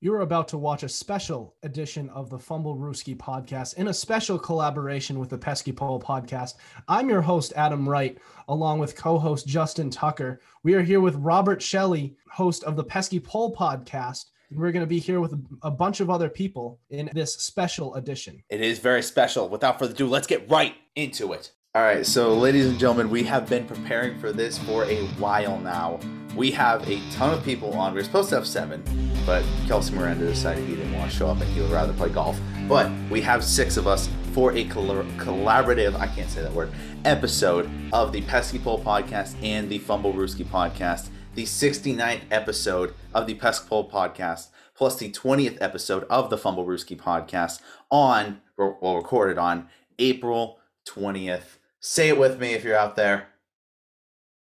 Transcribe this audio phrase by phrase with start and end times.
[0.00, 4.38] You are about to watch a special edition of the Fumblerooski podcast in a special
[4.38, 6.54] collaboration with the Pesky Pole podcast.
[6.86, 8.16] I'm your host, Adam Wright,
[8.46, 10.40] along with co host Justin Tucker.
[10.62, 14.26] We are here with Robert Shelley, host of the Pesky Pole podcast.
[14.52, 18.40] We're going to be here with a bunch of other people in this special edition.
[18.50, 19.48] It is very special.
[19.48, 21.50] Without further ado, let's get right into it.
[21.78, 25.60] All right, so ladies and gentlemen, we have been preparing for this for a while
[25.60, 26.00] now.
[26.34, 27.94] We have a ton of people on.
[27.94, 28.82] We are supposed to have seven,
[29.24, 32.08] but Kelsey Miranda decided he didn't want to show up and he would rather play
[32.08, 32.36] golf.
[32.68, 36.72] But we have six of us for a collaborative, I can't say that word,
[37.04, 43.34] episode of the Pesky Pole podcast and the Fumblerooski podcast, the 69th episode of the
[43.34, 49.68] Pesky Pole podcast, plus the 20th episode of the Fumblerooski podcast on, well, recorded on
[50.00, 51.57] April 20th.
[51.80, 53.28] Say it with me if you're out there.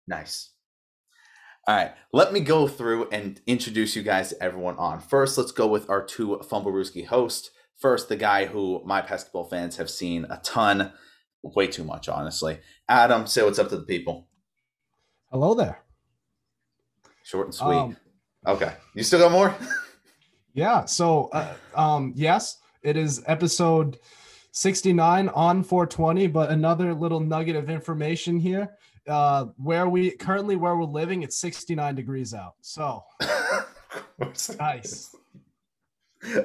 [0.06, 0.50] Nice.
[1.66, 5.00] All right, let me go through and introduce you guys to everyone on.
[5.00, 7.50] First, let's go with our two Fumblerooski hosts.
[7.78, 10.92] First, the guy who my basketball fans have seen a ton,
[11.42, 12.58] way too much, honestly.
[12.86, 14.28] Adam, say what's up to the people.
[15.30, 15.80] Hello there.
[17.22, 17.76] Short and sweet.
[17.76, 17.96] Um,
[18.46, 19.54] okay, you still got more?
[20.52, 20.84] yeah.
[20.84, 23.98] So, uh, um, yes, it is episode
[24.54, 28.70] 69 on 420 but another little nugget of information here.
[29.08, 32.54] Uh where we currently where we're living it's 69 degrees out.
[32.60, 33.02] So
[34.58, 35.14] nice.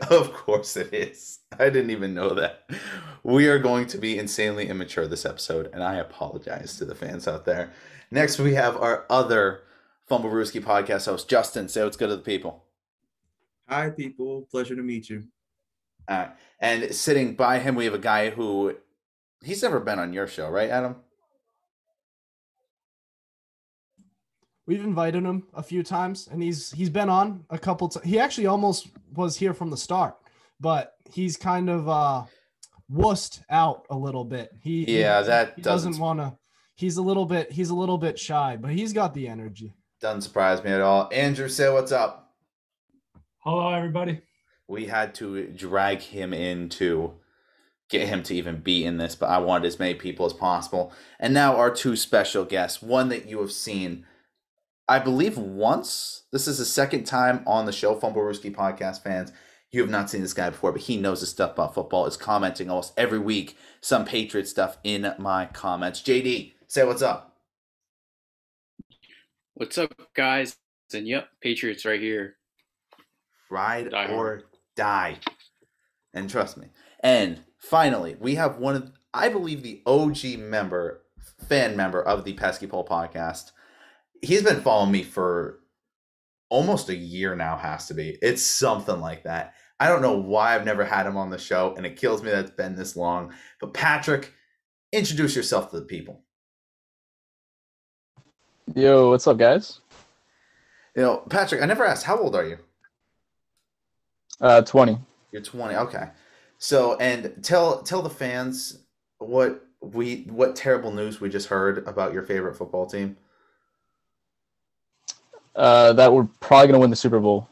[0.09, 1.39] of course it is.
[1.57, 2.67] I didn't even know that.
[3.23, 7.27] We are going to be insanely immature this episode and i apologize to the fans
[7.27, 7.73] out there.
[8.09, 9.61] Next we have our other
[10.09, 11.69] Fumblerooski podcast host justin.
[11.69, 12.65] Say what's good to the people.
[13.67, 14.47] Hi people.
[14.49, 15.25] Pleasure to meet you
[16.09, 16.29] uh,
[16.59, 18.75] and sitting by him, we have a guy who
[19.43, 20.97] he's never been on your show, right, Adam?
[24.65, 27.87] We've invited him a few times, and he's he's been on a couple.
[27.89, 28.05] times.
[28.05, 30.15] he actually almost was here from the start,
[30.59, 32.25] but he's kind of uh
[32.91, 34.51] wussed out a little bit.
[34.61, 36.37] He yeah, that he doesn't, doesn't want to.
[36.75, 39.73] He's a little bit he's a little bit shy, but he's got the energy.
[40.01, 41.09] Doesn't surprise me at all.
[41.11, 42.33] Andrew, say what's up.
[43.39, 44.21] Hello, everybody
[44.69, 47.13] we had to drag him in to
[47.89, 50.93] get him to even be in this, but I wanted as many people as possible.
[51.19, 54.05] And now our two special guests, one that you have seen,
[54.87, 56.23] I believe once.
[56.31, 59.31] This is the second time on the show, Fumblerooski podcast fans.
[59.71, 62.05] You have not seen this guy before, but he knows his stuff about football.
[62.05, 66.01] Is commenting almost every week some Patriot stuff in my comments.
[66.01, 67.37] JD, say what's up.
[69.55, 70.55] What's up, guys?
[70.93, 72.35] And yep, Patriots right here.
[73.51, 74.43] Ride or
[74.79, 75.19] die.
[76.13, 76.67] And trust me.
[77.01, 81.01] And finally, we have one of I believe the OG member,
[81.47, 83.51] fan member of the Pesky Pole podcast.
[84.21, 85.59] He's been following me for
[86.49, 88.17] almost a year now, has to be.
[88.21, 89.53] It's something like that.
[89.79, 92.29] I don't know why I've never had him on the show, and it kills me
[92.31, 93.33] that it's been this long.
[93.59, 94.33] But Patrick,
[94.91, 96.23] introduce yourself to the people.
[98.75, 99.79] Yo, what's up, guys?
[100.95, 102.57] You know, Patrick, I never asked, how old are you?
[104.41, 104.97] Uh, 20.
[105.31, 105.75] You're 20.
[105.75, 106.09] Okay.
[106.57, 108.79] So, and tell tell the fans
[109.19, 113.17] what we what terrible news we just heard about your favorite football team.
[115.55, 117.47] Uh, that we're probably gonna win the Super Bowl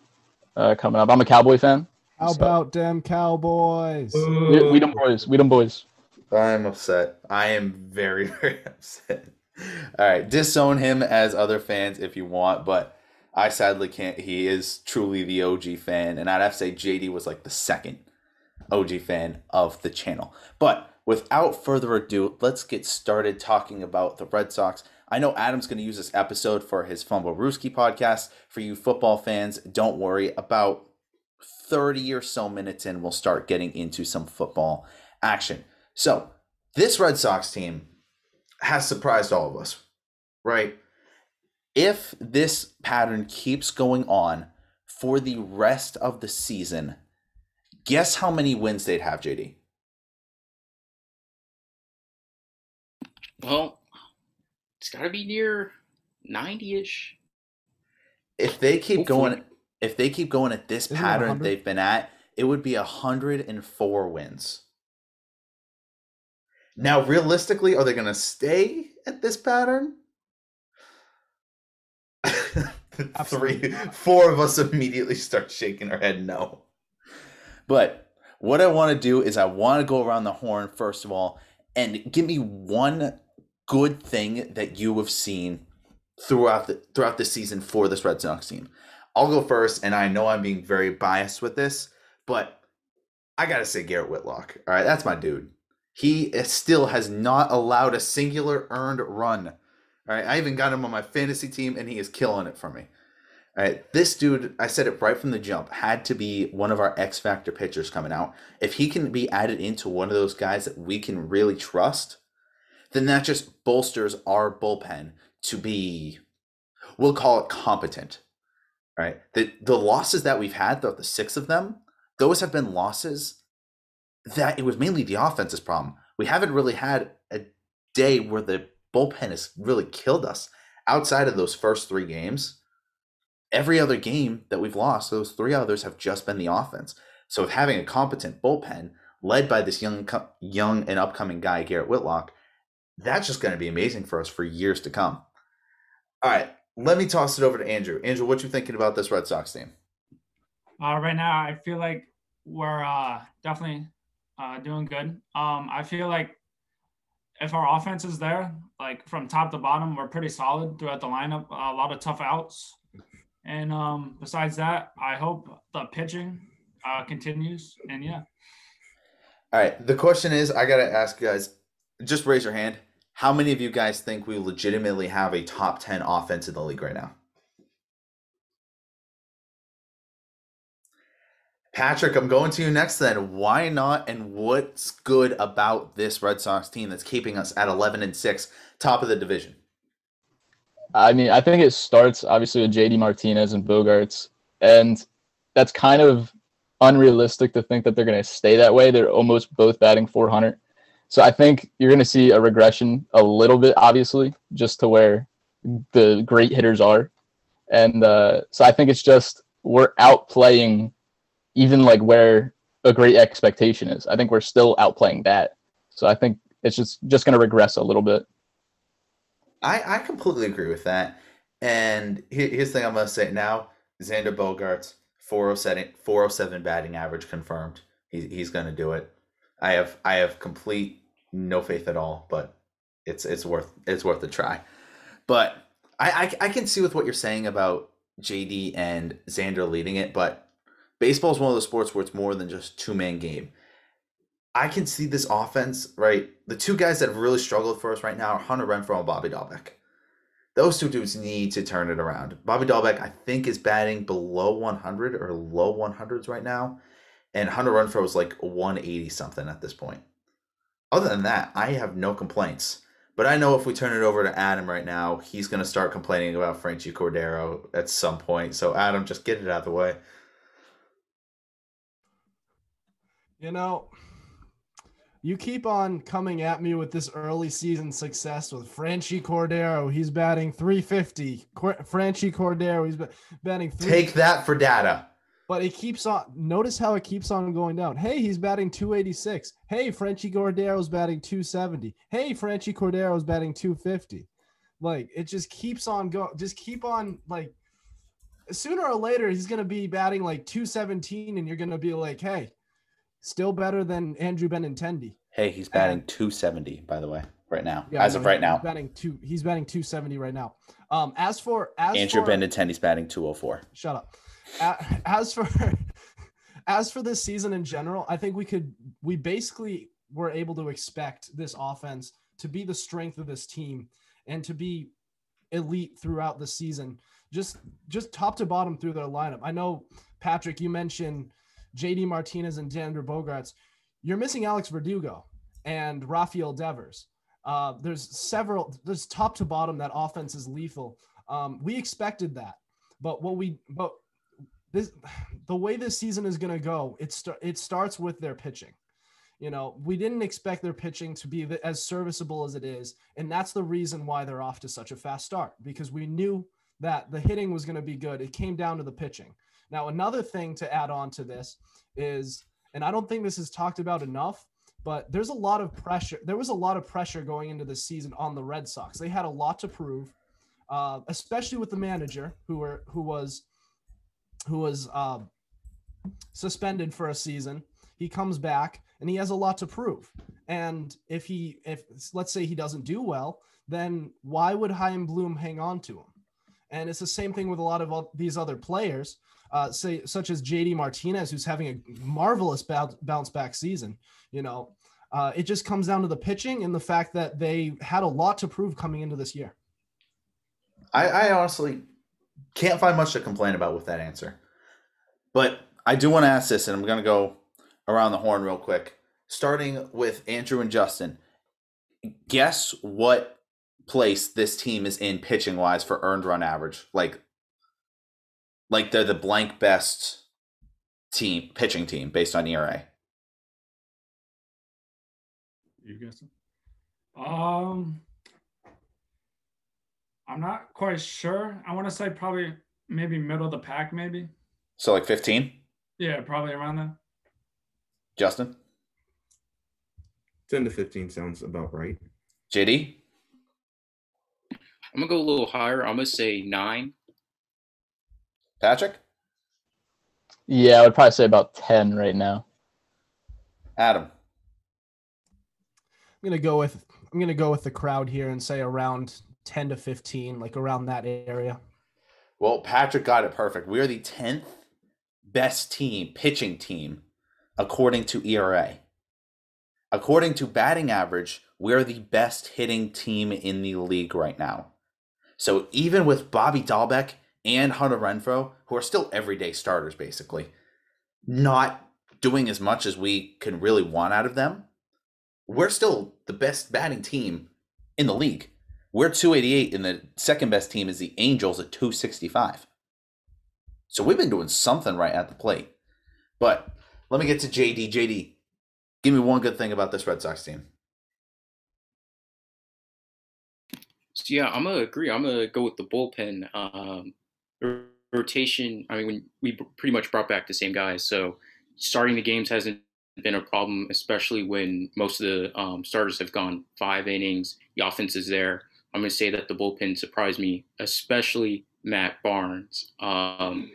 [0.56, 1.10] uh, coming up.
[1.10, 1.88] I'm a Cowboy fan.
[2.20, 2.36] How so.
[2.36, 4.14] about them Cowboys?
[4.14, 5.28] We, we them boys.
[5.28, 5.86] We them boys.
[6.32, 7.20] I'm upset.
[7.30, 9.26] I am very very upset.
[9.98, 12.97] All right, disown him as other fans if you want, but
[13.38, 14.20] I sadly can't.
[14.20, 17.52] He is truly the OG fan, and I'd have to say JD was like the
[17.52, 18.00] second
[18.72, 20.34] OG fan of the channel.
[20.58, 24.84] But without further ado, let's get started talking about the Red Sox.
[25.08, 28.30] I know Adam's going to use this episode for his Fumblerooski podcast.
[28.50, 30.34] For you football fans, don't worry.
[30.36, 30.90] About
[31.68, 34.88] 30 or so minutes in, we'll start getting into some football
[35.22, 35.64] action.
[35.94, 36.32] So,
[36.74, 37.88] this Red Sox team
[38.62, 39.84] has surprised all of us,
[40.44, 40.76] right?
[41.78, 44.48] If this pattern keeps going on
[44.88, 46.96] for the rest of the season,
[47.86, 49.54] guess how many wins they'd have, JD?
[53.44, 53.80] Well,
[54.80, 55.72] it's got to be near
[56.28, 57.12] 90ish.
[58.40, 59.30] If they keep Hopefully.
[59.30, 59.44] going
[59.80, 64.08] if they keep going at this Isn't pattern they've been at, it would be 104
[64.10, 64.64] wins.
[66.76, 69.94] Now, realistically, are they going to stay at this pattern?
[73.26, 76.64] Three, four of us immediately start shaking our head no.
[77.68, 81.06] But what I want to do is I want to go around the horn first
[81.06, 81.40] of all
[81.76, 83.20] and give me one
[83.68, 85.68] good thing that you have seen
[86.20, 88.70] throughout the throughout the season for this Red Sox team.
[89.16, 91.90] I'll go first, and I know I'm being very biased with this,
[92.26, 92.62] but
[93.38, 94.58] I gotta say Garrett Whitlock.
[94.68, 95.52] All right, that's my dude.
[95.94, 99.54] He still has not allowed a singular earned run.
[100.08, 102.58] All right, I even got him on my fantasy team, and he is killing it
[102.58, 102.88] for me.
[103.58, 106.72] All right, this dude, I said it right from the jump, had to be one
[106.72, 108.34] of our X Factor pitchers coming out.
[108.62, 112.18] If he can be added into one of those guys that we can really trust,
[112.92, 115.14] then that just bolsters our bullpen
[115.44, 116.20] to be,
[116.98, 118.22] we'll call it competent.
[118.98, 119.22] Right.
[119.34, 121.78] The the losses that we've had, the, the six of them,
[122.18, 123.44] those have been losses
[124.26, 125.96] that it was mainly the offense's problem.
[126.18, 127.42] We haven't really had a
[127.94, 130.50] day where the bullpen has really killed us
[130.88, 132.60] outside of those first three games.
[133.52, 136.96] Every other game that we've lost, those three others have just been the offense.
[137.28, 138.92] So, with having a competent bullpen
[139.22, 140.08] led by this young,
[140.40, 142.32] young and upcoming guy, Garrett Whitlock,
[142.98, 145.22] that's just going to be amazing for us for years to come.
[146.24, 148.02] All right, let me toss it over to Andrew.
[148.04, 149.74] Andrew, what you thinking about this Red Sox team?
[150.82, 152.08] Uh, right now, I feel like
[152.46, 153.88] we're uh, definitely
[154.40, 155.22] uh, doing good.
[155.36, 156.38] Um, I feel like
[157.42, 161.08] if our offense is there, like from top to bottom, we're pretty solid throughout the
[161.08, 161.50] lineup.
[161.50, 162.76] A lot of tough outs,
[163.46, 166.40] and um, besides that, I hope the pitching
[166.86, 167.76] uh, continues.
[167.90, 168.22] And yeah.
[169.54, 169.86] All right.
[169.86, 171.56] The question is, I gotta ask you guys.
[172.04, 172.78] Just raise your hand.
[173.14, 176.62] How many of you guys think we legitimately have a top 10 offense in the
[176.64, 177.16] league right now?
[181.78, 183.34] Patrick, I'm going to you next then.
[183.34, 188.02] Why not and what's good about this Red Sox team that's keeping us at 11
[188.02, 188.48] and 6,
[188.80, 189.54] top of the division?
[190.96, 194.30] I mean, I think it starts obviously with JD Martinez and Bogaerts,
[194.60, 195.06] and
[195.54, 196.34] that's kind of
[196.82, 198.90] unrealistic to think that they're going to stay that way.
[198.90, 200.58] They're almost both batting 400.
[201.10, 204.88] So I think you're going to see a regression a little bit, obviously, just to
[204.88, 205.28] where
[205.92, 207.12] the great hitters are.
[207.72, 210.92] And uh, so I think it's just we're outplaying
[211.58, 214.08] even like where a great expectation is.
[214.08, 215.56] I think we're still outplaying that.
[215.90, 218.26] So I think it's just just going to regress a little bit.
[219.64, 221.20] I, I completely agree with that.
[221.62, 223.70] And here's the thing I'm going to say now
[224.02, 227.82] Xander Bogaerts 407, 407 batting average confirmed.
[228.10, 229.12] He, he's going to do it.
[229.60, 231.02] I have I have complete
[231.34, 232.56] no faith at all, but
[233.08, 234.62] it's it's worth it's worth a try.
[235.26, 235.56] But
[236.00, 237.90] I, I, I can see with what you're saying about
[238.22, 240.47] JD and Xander leading it, but
[241.00, 243.52] baseball is one of those sports where it's more than just two man game.
[244.56, 246.30] I can see this offense right.
[246.48, 249.06] The two guys that have really struggled for us right now are Hunter Renfroe and
[249.06, 249.70] Bobby Dalbec.
[250.56, 252.38] Those two dudes need to turn it around.
[252.44, 256.80] Bobby Dalbec, I think, is batting below 100 or low 100s right now
[257.38, 260.02] and Hunter Renfroe is like 180 something at this point.
[260.92, 262.82] Other than that, I have no complaints.
[263.16, 265.66] But I know if we turn it over to Adam right now, he's going to
[265.66, 268.56] start complaining about Franchy Cordero at some point.
[268.56, 269.98] So, Adam, just get it out of the way.
[273.40, 273.90] You know,
[275.22, 279.92] you keep on coming at me with this early season success with Franchy Cordero.
[279.92, 281.48] He's batting 350.
[281.54, 282.98] Cor- Franchy Cordero, he's
[283.44, 283.72] batting.
[283.72, 285.08] Take that for data.
[285.48, 286.26] But it keeps on.
[286.36, 287.96] Notice how it keeps on going down.
[287.96, 289.54] Hey, he's batting 286.
[289.70, 291.96] Hey, Franchy Cordero's batting 270.
[292.10, 294.28] Hey, Franchy Cordero's batting 250.
[294.82, 296.36] Like it just keeps on going.
[296.38, 297.54] Just keep on like.
[298.50, 302.50] Sooner or later, he's gonna be batting like 217, and you're gonna be like, hey,
[303.22, 305.16] still better than Andrew Benintendi.
[305.30, 307.86] Hey, he's batting and, 270, by the way, right now.
[307.92, 309.20] Yeah, as of right now, batting two.
[309.22, 310.56] He's batting 270 right now.
[310.90, 313.62] Um, as for as Andrew for, Benintendi's batting 204.
[313.74, 314.16] Shut up
[315.06, 315.48] as for
[316.68, 320.70] as for this season in general, I think we could we basically were able to
[320.70, 323.90] expect this offense to be the strength of this team
[324.28, 324.90] and to be
[325.52, 326.98] elite throughout the season,
[327.32, 327.58] just
[327.88, 329.40] just top to bottom through their lineup.
[329.44, 329.86] I know
[330.20, 331.32] Patrick, you mentioned
[331.78, 333.54] JD Martinez and Xander Bogaerts,
[334.02, 335.26] You're missing Alex Verdugo
[335.66, 337.08] and Rafael Devers.
[337.46, 338.76] Uh, there's several.
[338.84, 339.78] There's top to bottom.
[339.78, 340.98] That offense is lethal.
[341.30, 342.56] Um, we expected that,
[343.00, 343.92] but what we but
[344.74, 344.92] this
[345.48, 348.74] the way this season is going to go it st- it starts with their pitching
[349.40, 353.32] you know we didn't expect their pitching to be as serviceable as it is and
[353.32, 356.46] that's the reason why they're off to such a fast start because we knew
[356.80, 359.34] that the hitting was going to be good it came down to the pitching
[359.72, 361.58] now another thing to add on to this
[361.96, 364.46] is and i don't think this is talked about enough
[364.84, 367.76] but there's a lot of pressure there was a lot of pressure going into the
[367.76, 370.14] season on the red sox they had a lot to prove
[370.70, 373.44] uh, especially with the manager who were who was
[374.48, 375.20] who was uh,
[376.34, 377.64] suspended for a season.
[377.98, 380.10] He comes back and he has a lot to prove.
[380.48, 381.84] And if he, if
[382.14, 386.06] let's say he doesn't do well, then why would Chaim Bloom hang on to him?
[386.72, 389.18] And it's the same thing with a lot of these other players,
[389.52, 393.98] uh, say such as JD Martinez, who's having a marvelous bounce back season.
[394.32, 394.70] You know,
[395.12, 398.08] uh, it just comes down to the pitching and the fact that they had a
[398.08, 399.56] lot to prove coming into this year.
[400.94, 401.82] I, I honestly
[402.54, 404.40] can't find much to complain about with that answer.
[405.34, 407.38] But I do want to ask this, and I'm going to go
[407.88, 408.96] around the horn real quick.
[409.30, 411.18] Starting with Andrew and Justin,
[412.28, 413.40] guess what
[413.88, 416.88] place this team is in pitching wise for earned run average?
[416.94, 417.22] Like,
[418.70, 420.24] like they're the blank best
[421.12, 422.84] team pitching team based on ERA.
[425.84, 426.30] You guessing?
[427.16, 428.02] Um,
[430.28, 431.64] I'm not quite sure.
[431.68, 432.54] I want to say probably
[432.90, 434.28] maybe middle of the pack, maybe.
[434.76, 435.52] So like 15?
[435.98, 436.96] Yeah, probably around that.
[438.18, 438.56] Justin?
[440.50, 441.98] 10 to 15 sounds about right.
[442.54, 442.96] JD?
[444.52, 445.86] I'm gonna go a little higher.
[445.86, 446.94] I'm gonna say nine.
[448.60, 448.94] Patrick?
[450.48, 452.46] Yeah, I would probably say about 10 right now.
[453.78, 454.04] Adam?
[454.04, 459.70] I'm gonna go with I'm gonna go with the crowd here and say around 10
[459.70, 461.60] to 15, like around that area.
[462.40, 463.68] Well, Patrick got it perfect.
[463.68, 464.46] We are the 10th
[465.24, 467.04] best team, pitching team,
[467.58, 468.80] according to ERA.
[469.92, 474.68] According to batting average, we're the best hitting team in the league right now.
[475.38, 477.12] So even with Bobby Dalbec
[477.48, 480.48] and Hunter Renfroe, who are still everyday starters basically,
[481.26, 481.90] not
[482.22, 484.66] doing as much as we can really want out of them,
[485.48, 487.50] we're still the best batting team
[487.98, 488.50] in the league.
[488.92, 492.68] We're 288, and the second best team is the Angels at 265.
[493.88, 495.72] So we've been doing something right at the plate.
[496.40, 496.70] But
[497.10, 497.92] let me get to JD.
[497.92, 498.34] JD,
[499.04, 500.66] give me one good thing about this Red Sox team.
[504.14, 505.12] So yeah, I'm gonna agree.
[505.12, 507.14] I'm gonna go with the bullpen um,
[508.12, 508.86] rotation.
[508.90, 511.38] I mean, we pretty much brought back the same guys, so
[511.76, 512.80] starting the games hasn't
[513.24, 517.58] been a problem, especially when most of the um, starters have gone five innings.
[517.76, 518.64] The offense is there.
[518.94, 523.72] I'm going to say that the bullpen surprised me, especially Matt Barnes, um,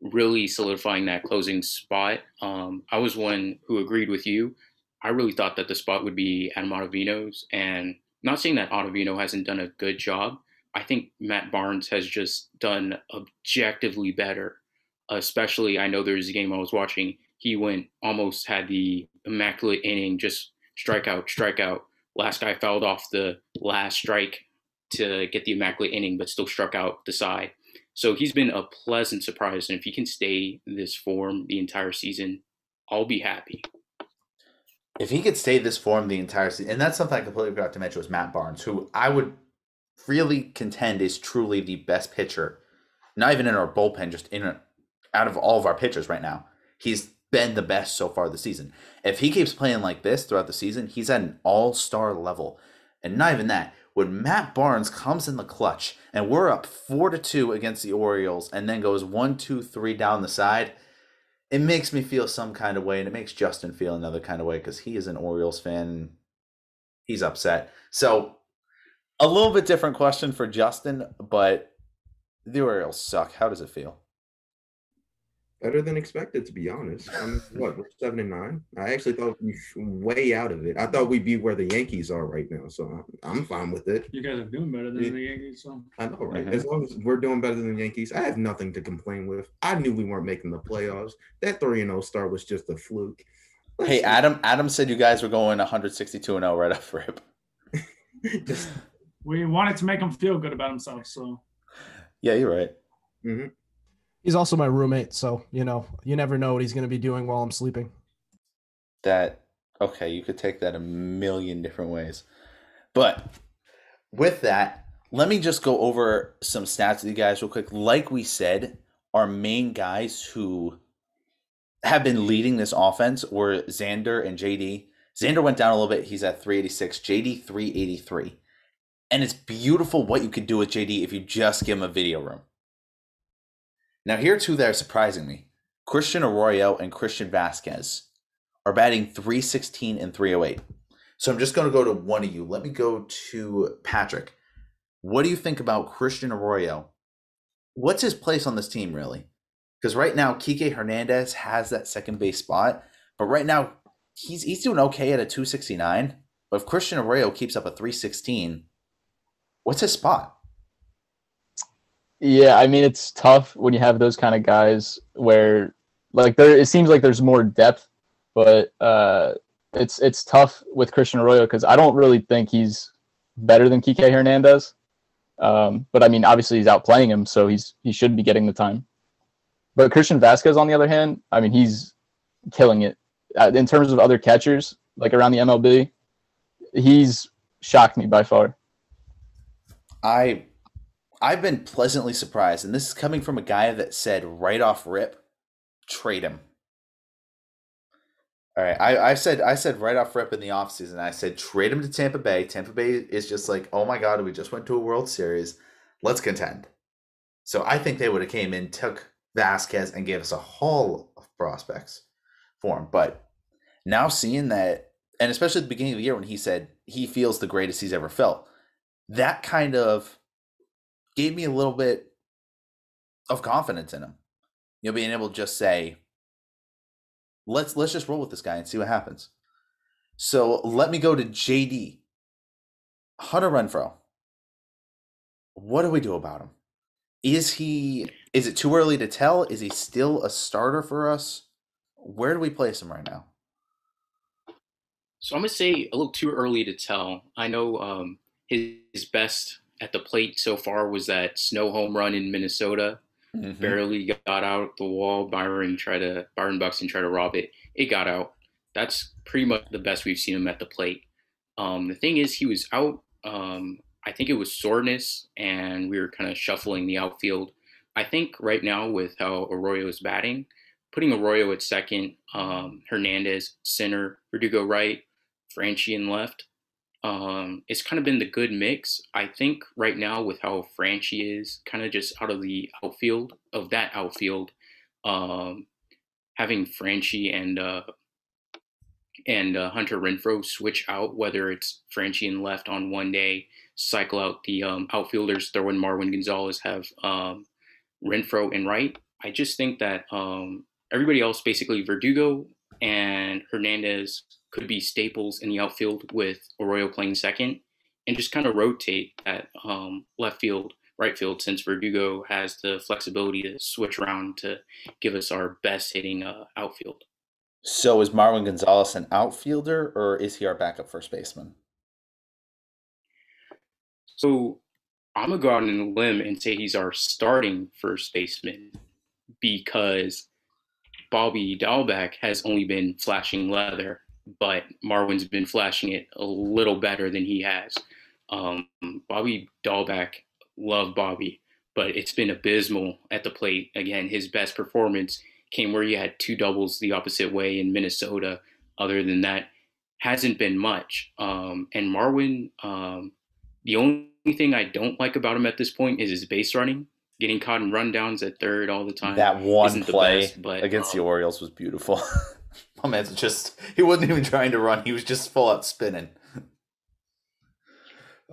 [0.00, 2.20] really solidifying that closing spot.
[2.40, 4.54] Um, I was one who agreed with you.
[5.02, 9.18] I really thought that the spot would be Adam Ottavino's, and not saying that Ottavino
[9.18, 10.38] hasn't done a good job.
[10.74, 14.56] I think Matt Barnes has just done objectively better.
[15.10, 17.18] Especially, I know there's a game I was watching.
[17.38, 21.80] He went almost had the immaculate inning, just strikeout, strikeout.
[22.16, 24.40] Last guy fouled off the last strike
[24.94, 27.50] to get the immaculate inning, but still struck out the side.
[27.94, 29.68] So he's been a pleasant surprise.
[29.68, 32.42] And if he can stay this form the entire season,
[32.90, 33.62] I'll be happy.
[35.00, 37.72] If he could stay this form the entire season, and that's something I completely forgot
[37.74, 39.32] to mention was Matt Barnes, who I would
[40.06, 42.58] really contend is truly the best pitcher,
[43.16, 44.60] not even in our bullpen, just in a,
[45.14, 46.46] out of all of our pitchers right now.
[46.78, 48.72] He's been the best so far this season.
[49.04, 52.58] If he keeps playing like this throughout the season, he's at an all star level.
[53.02, 57.10] And not even that, when Matt Barnes comes in the clutch and we're up four
[57.10, 60.72] to two against the Orioles and then goes one, two, three down the side,
[61.50, 64.40] it makes me feel some kind of way, and it makes Justin feel another kind
[64.40, 66.10] of way because he is an Orioles fan.
[67.04, 67.70] He's upset.
[67.90, 68.38] So
[69.22, 71.72] a little bit different question for Justin, but
[72.44, 73.32] the Orioles suck.
[73.34, 74.02] How does it feel?
[75.62, 77.08] better than expected, to be honest.
[77.14, 78.60] I'm what we're seven and nine.
[78.76, 80.76] I actually thought we way out of it.
[80.76, 84.08] I thought we'd be where the Yankees are right now, so I'm fine with it.
[84.12, 85.10] You guys are doing better than yeah.
[85.10, 86.44] the Yankees, so I know, right?
[86.44, 86.54] Mm-hmm.
[86.54, 89.48] As long as we're doing better than the Yankees, I have nothing to complain with.
[89.62, 91.12] I knew we weren't making the playoffs.
[91.40, 93.24] That three and zero oh start was just a fluke.
[93.78, 94.04] Let's hey, see.
[94.04, 94.40] Adam.
[94.42, 97.20] Adam said you guys were going 162 and 0 right off rip.
[98.44, 98.68] just
[99.24, 101.40] we wanted to make him feel good about himself, so
[102.20, 102.70] yeah, you're right.
[103.24, 103.48] Mm-hmm.
[104.22, 106.98] He's also my roommate, so you know, you never know what he's going to be
[106.98, 107.90] doing while I'm sleeping.
[109.02, 109.42] That
[109.80, 112.24] okay, you could take that a million different ways.
[112.94, 113.26] But
[114.12, 117.72] with that, let me just go over some stats with you guys real quick.
[117.72, 118.78] Like we said,
[119.12, 120.78] our main guys who
[121.84, 124.86] have been leading this offense were Xander and JD.
[125.20, 126.04] Xander went down a little bit.
[126.04, 128.36] He's at 386, JD 383.
[129.12, 131.88] And it's beautiful what you could do with JD if you just give him a
[131.88, 132.40] video room.
[134.06, 135.48] Now, here are two that are surprising me
[135.86, 138.04] Christian Arroyo and Christian Vazquez
[138.64, 140.60] are batting 316 and 308.
[141.18, 142.42] So I'm just going to go to one of you.
[142.44, 144.32] Let me go to Patrick.
[145.02, 146.88] What do you think about Christian Arroyo?
[147.74, 149.26] What's his place on this team, really?
[149.80, 152.82] Because right now, Kike Hernandez has that second base spot,
[153.18, 153.74] but right now,
[154.14, 156.16] he's he's doing okay at a 269.
[156.50, 158.64] But if Christian Arroyo keeps up a 316,
[159.64, 160.36] what's his spot?
[162.20, 165.74] Yeah, I mean it's tough when you have those kind of guys where
[166.12, 167.88] like there it seems like there's more depth,
[168.34, 169.34] but uh
[169.72, 172.92] it's it's tough with Christian Arroyo because I don't really think he's
[173.36, 174.74] better than Kike Hernandez.
[175.40, 178.52] Um, but I mean obviously he's outplaying him, so he's he should be getting the
[178.52, 178.86] time.
[179.74, 181.94] But Christian Vazquez, on the other hand, I mean he's
[182.52, 182.96] killing it
[183.36, 185.90] uh, in terms of other catchers like around the MLB.
[186.74, 187.28] He's
[187.62, 188.56] shocked me by far.
[190.02, 190.46] I
[191.20, 194.86] I've been pleasantly surprised, and this is coming from a guy that said right off
[194.86, 195.24] rip,
[195.88, 196.40] trade him.
[198.56, 201.38] All right, I, I said I said right off rip in the offseason, I said
[201.38, 202.44] trade him to Tampa Bay.
[202.44, 205.58] Tampa Bay is just like, oh my god, we just went to a World Series,
[206.02, 206.66] let's contend.
[207.44, 211.12] So I think they would have came in, took Vazquez, and gave us a haul
[211.16, 212.02] of prospects
[212.60, 212.88] for him.
[212.90, 213.30] But
[213.86, 217.06] now seeing that, and especially at the beginning of the year when he said he
[217.06, 218.48] feels the greatest he's ever felt,
[219.08, 220.18] that kind of
[221.16, 222.12] gave me a little bit
[223.28, 224.14] of confidence in him.
[224.80, 225.96] You know, being able to just say,
[227.46, 229.28] let's let's just roll with this guy and see what happens.
[230.16, 231.98] So let me go to JD.
[233.20, 233.92] Hunter Renfroe.
[235.54, 236.50] What do we do about him?
[237.22, 239.44] Is he is it too early to tell?
[239.44, 241.42] Is he still a starter for us?
[241.94, 243.26] Where do we place him right now?
[245.20, 247.22] So I'm gonna say a little too early to tell.
[247.36, 252.14] I know um, his, best at the plate so far was that snow home run
[252.14, 252.98] in Minnesota.
[253.36, 253.60] Mm-hmm.
[253.60, 255.26] Barely got out the wall.
[255.26, 257.50] Byron tried to Byron Buxton tried to rob it.
[257.74, 258.34] It got out.
[258.74, 261.02] That's pretty much the best we've seen him at the plate.
[261.56, 263.02] Um, the thing is, he was out.
[263.24, 267.52] Um, I think it was soreness, and we were kind of shuffling the outfield.
[267.94, 270.46] I think right now with how Arroyo is batting,
[270.92, 275.02] putting Arroyo at second, um, Hernandez center, Verdugo right,
[275.56, 276.44] Franchy in left,
[277.04, 279.00] um, it's kind of been the good mix.
[279.14, 283.34] I think right now with how Franchy is, kind of just out of the outfield
[283.52, 284.52] of that outfield,
[285.04, 285.66] um,
[286.34, 287.82] having Franchy and uh,
[289.26, 294.18] and uh, Hunter Renfroe switch out, whether it's Franchy and left on one day, cycle
[294.18, 297.46] out the um, outfielders, throw in Marwin Gonzalez, have um,
[298.04, 298.96] Renfroe and right.
[299.24, 302.46] I just think that um, everybody else, basically Verdugo
[302.80, 307.60] and Hernandez, could be staples in the outfield with Arroyo playing second,
[308.06, 312.82] and just kind of rotate at um, left field, right field, since Verdugo has the
[312.86, 314.58] flexibility to switch around to
[315.00, 317.04] give us our best hitting uh, outfield.
[317.62, 321.54] So is Marwin Gonzalez an outfielder, or is he our backup first baseman?
[324.16, 324.60] So
[325.14, 328.72] I'm gonna go out on a limb and say he's our starting first baseman
[329.40, 330.28] because
[331.10, 334.00] Bobby Dalbec has only been flashing leather
[334.38, 337.74] but Marwin's been flashing it a little better than he has.
[338.30, 338.68] Um,
[339.08, 340.14] Bobby Dalbec,
[340.56, 341.40] love Bobby,
[341.74, 343.70] but it's been abysmal at the plate.
[343.74, 348.40] Again, his best performance came where he had two doubles the opposite way in Minnesota.
[348.78, 349.48] Other than that,
[349.98, 351.12] hasn't been much.
[351.18, 353.12] Um, and Marwin, um,
[353.64, 356.86] the only thing I don't like about him at this point is his base running.
[357.20, 359.14] Getting caught in rundowns at third all the time.
[359.16, 362.02] That one play best, but, against the um, Orioles was beautiful.
[362.82, 364.82] My man's just he wasn't even trying to run.
[364.84, 366.08] He was just full out spinning.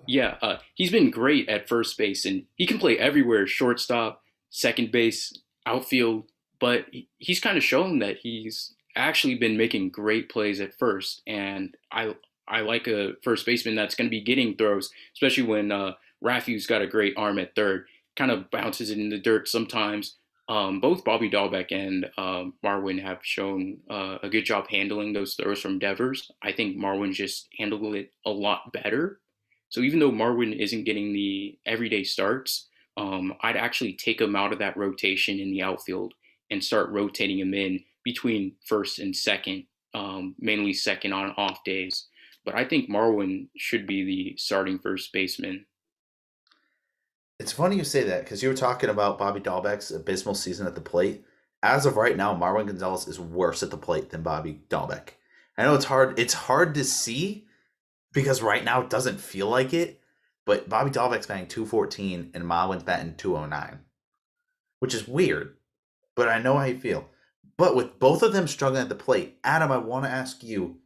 [0.08, 4.92] Yeah, uh, he's been great at first base, and he can play everywhere: shortstop, second
[4.92, 5.34] base,
[5.66, 6.24] outfield.
[6.60, 6.88] But
[7.20, 12.16] he's kind of shown that he's actually been making great plays at first, and I
[12.48, 16.66] I like a first baseman that's going to be getting throws, especially when uh, Rafi's
[16.68, 17.86] got a great arm at third.
[18.16, 20.16] Kind of bounces it in the dirt sometimes,
[20.50, 25.36] um, both Bobby Dalbec and um, Marwin have shown uh, a good job handling those
[25.36, 26.32] throws from Devers.
[26.42, 29.22] I think Marwin just handled it a lot better.
[29.70, 34.52] So even though Marwin isn't getting the everyday starts, um, I'd actually take him out
[34.52, 36.16] of that rotation in the outfield
[36.50, 42.08] and start rotating him in between first and second, um, mainly second on off days.
[42.44, 45.68] But I think Marwin should be the starting first baseman
[47.40, 50.76] it's funny you say that because you were talking about Bobby Dalbec's abysmal season at
[50.76, 51.24] the plate.
[51.64, 55.10] As of right now, Marwin Gonzalez is worse at the plate than Bobby Dalbec.
[55.58, 56.20] I know it's hard.
[56.20, 57.48] It's hard to see
[58.14, 60.02] because right now it doesn't feel like it.
[60.46, 63.80] But Bobby Dalbec's batting 214 and Marwin's batting 209,
[64.80, 65.58] which is weird.
[66.16, 67.08] But I know how you feel.
[67.58, 70.78] But with both of them struggling at the plate, Adam, I want to ask you,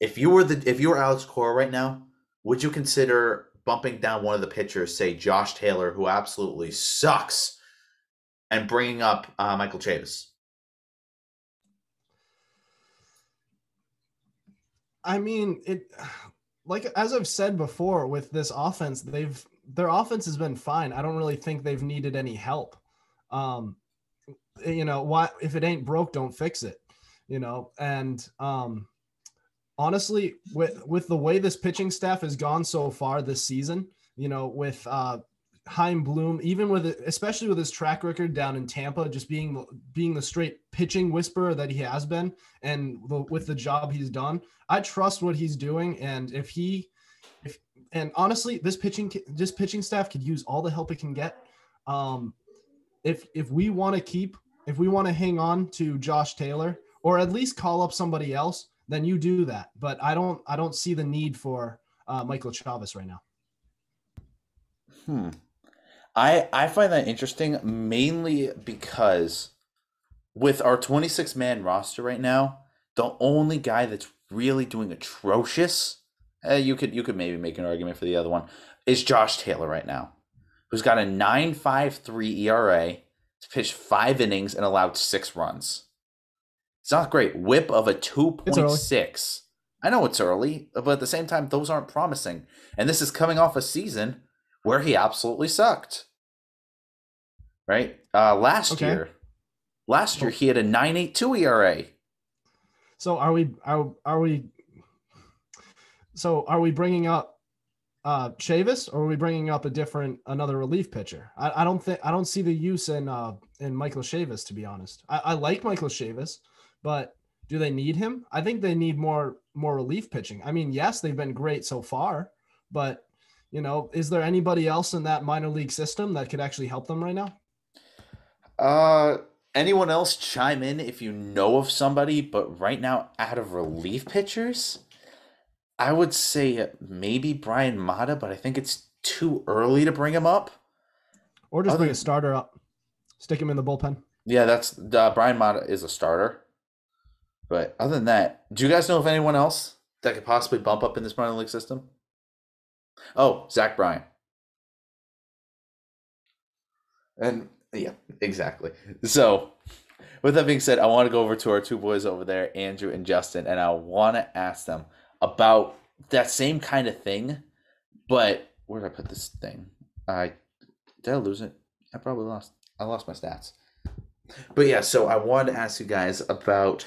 [0.00, 2.06] if you were the if you were Alex Cora right now,
[2.44, 7.56] would you consider bumping down one of the pitchers, say Josh Taylor, who absolutely sucks,
[8.50, 10.26] and bringing up uh, Michael Chavis?
[15.04, 15.82] I mean, it
[16.66, 19.40] like as I've said before with this offense, they've
[19.72, 20.92] their offense has been fine.
[20.92, 22.74] I don't really think they've needed any help.
[23.30, 23.76] Um,
[24.66, 26.80] you know, why if it ain't broke, don't fix it.
[27.28, 28.88] You know, and um,
[29.80, 34.28] honestly, with with the way this pitching staff has gone so far this season, you
[34.28, 35.18] know, with uh,
[35.66, 39.64] Chaim Bloom, even with especially with his track record down in Tampa, just being
[39.94, 44.10] being the straight pitching whisperer that he has been, and the, with the job he's
[44.10, 45.98] done, I trust what he's doing.
[45.98, 46.90] And if he,
[47.42, 47.56] if
[47.92, 51.38] and honestly, this pitching this pitching staff could use all the help it can get.
[51.86, 52.34] Um,
[53.02, 56.80] if if we want to keep, if we want to hang on to Josh Taylor,
[57.02, 59.70] or at least call up somebody else, then you do that.
[59.78, 63.20] But I don't I don't see the need for uh, Michael Chavis right now.
[65.06, 65.28] Hmm.
[66.14, 69.50] I I find that interesting mainly because
[70.34, 72.58] with our 26 man roster right now,
[72.96, 75.98] the only guy that's really doing atrocious,
[76.48, 78.48] uh, you could you could maybe make an argument for the other one,
[78.86, 80.12] is Josh Taylor right now,
[80.70, 82.96] who's got a 9.53 ERA,
[83.52, 85.84] pitched five innings and allowed six runs.
[86.90, 87.36] It's not great.
[87.36, 89.40] Whip of a 2.6.
[89.80, 92.48] I know it's early, but at the same time, those aren't promising.
[92.76, 94.22] And this is coming off a season
[94.64, 96.06] where he absolutely sucked.
[97.68, 98.00] Right?
[98.12, 98.86] Uh, last okay.
[98.86, 99.10] year,
[99.86, 101.84] last year he had a 9.82 ERA.
[102.98, 104.46] So are we are are we
[106.16, 107.38] so are we bringing up
[108.04, 111.30] uh Chavis or are we bringing up a different another relief pitcher?
[111.38, 114.54] I, I don't think I don't see the use in uh in Michael Chavis to
[114.54, 115.04] be honest.
[115.08, 116.38] I, I like Michael Chavis,
[116.82, 117.16] but
[117.48, 118.24] do they need him?
[118.30, 120.40] I think they need more more relief pitching.
[120.44, 122.30] I mean, yes, they've been great so far,
[122.70, 123.04] but
[123.50, 126.86] you know, is there anybody else in that minor league system that could actually help
[126.86, 127.36] them right now?
[128.58, 129.18] Uh,
[129.54, 134.06] anyone else chime in if you know of somebody, but right now, out of relief
[134.06, 134.80] pitchers,
[135.78, 140.26] I would say maybe Bryan Mata, but I think it's too early to bring him
[140.26, 140.50] up.
[141.50, 141.84] Or just Other...
[141.84, 142.60] bring a starter up,
[143.18, 143.96] stick him in the bullpen.
[144.26, 146.44] Yeah, that's uh, Bryan Mata is a starter.
[147.50, 150.84] But other than that, do you guys know of anyone else that could possibly bump
[150.84, 151.90] up in this minor league system?
[153.16, 154.04] Oh, Zach Bryan.
[157.18, 158.70] And yeah, exactly.
[159.02, 159.50] So,
[160.22, 162.56] with that being said, I want to go over to our two boys over there,
[162.56, 164.84] Andrew and Justin, and I want to ask them
[165.20, 165.76] about
[166.10, 167.42] that same kind of thing.
[168.08, 169.66] But where did I put this thing?
[170.06, 170.34] I
[171.02, 171.52] did I lose it?
[171.92, 172.52] I probably lost.
[172.78, 173.52] I lost my stats.
[174.54, 176.86] But yeah, so I wanted to ask you guys about.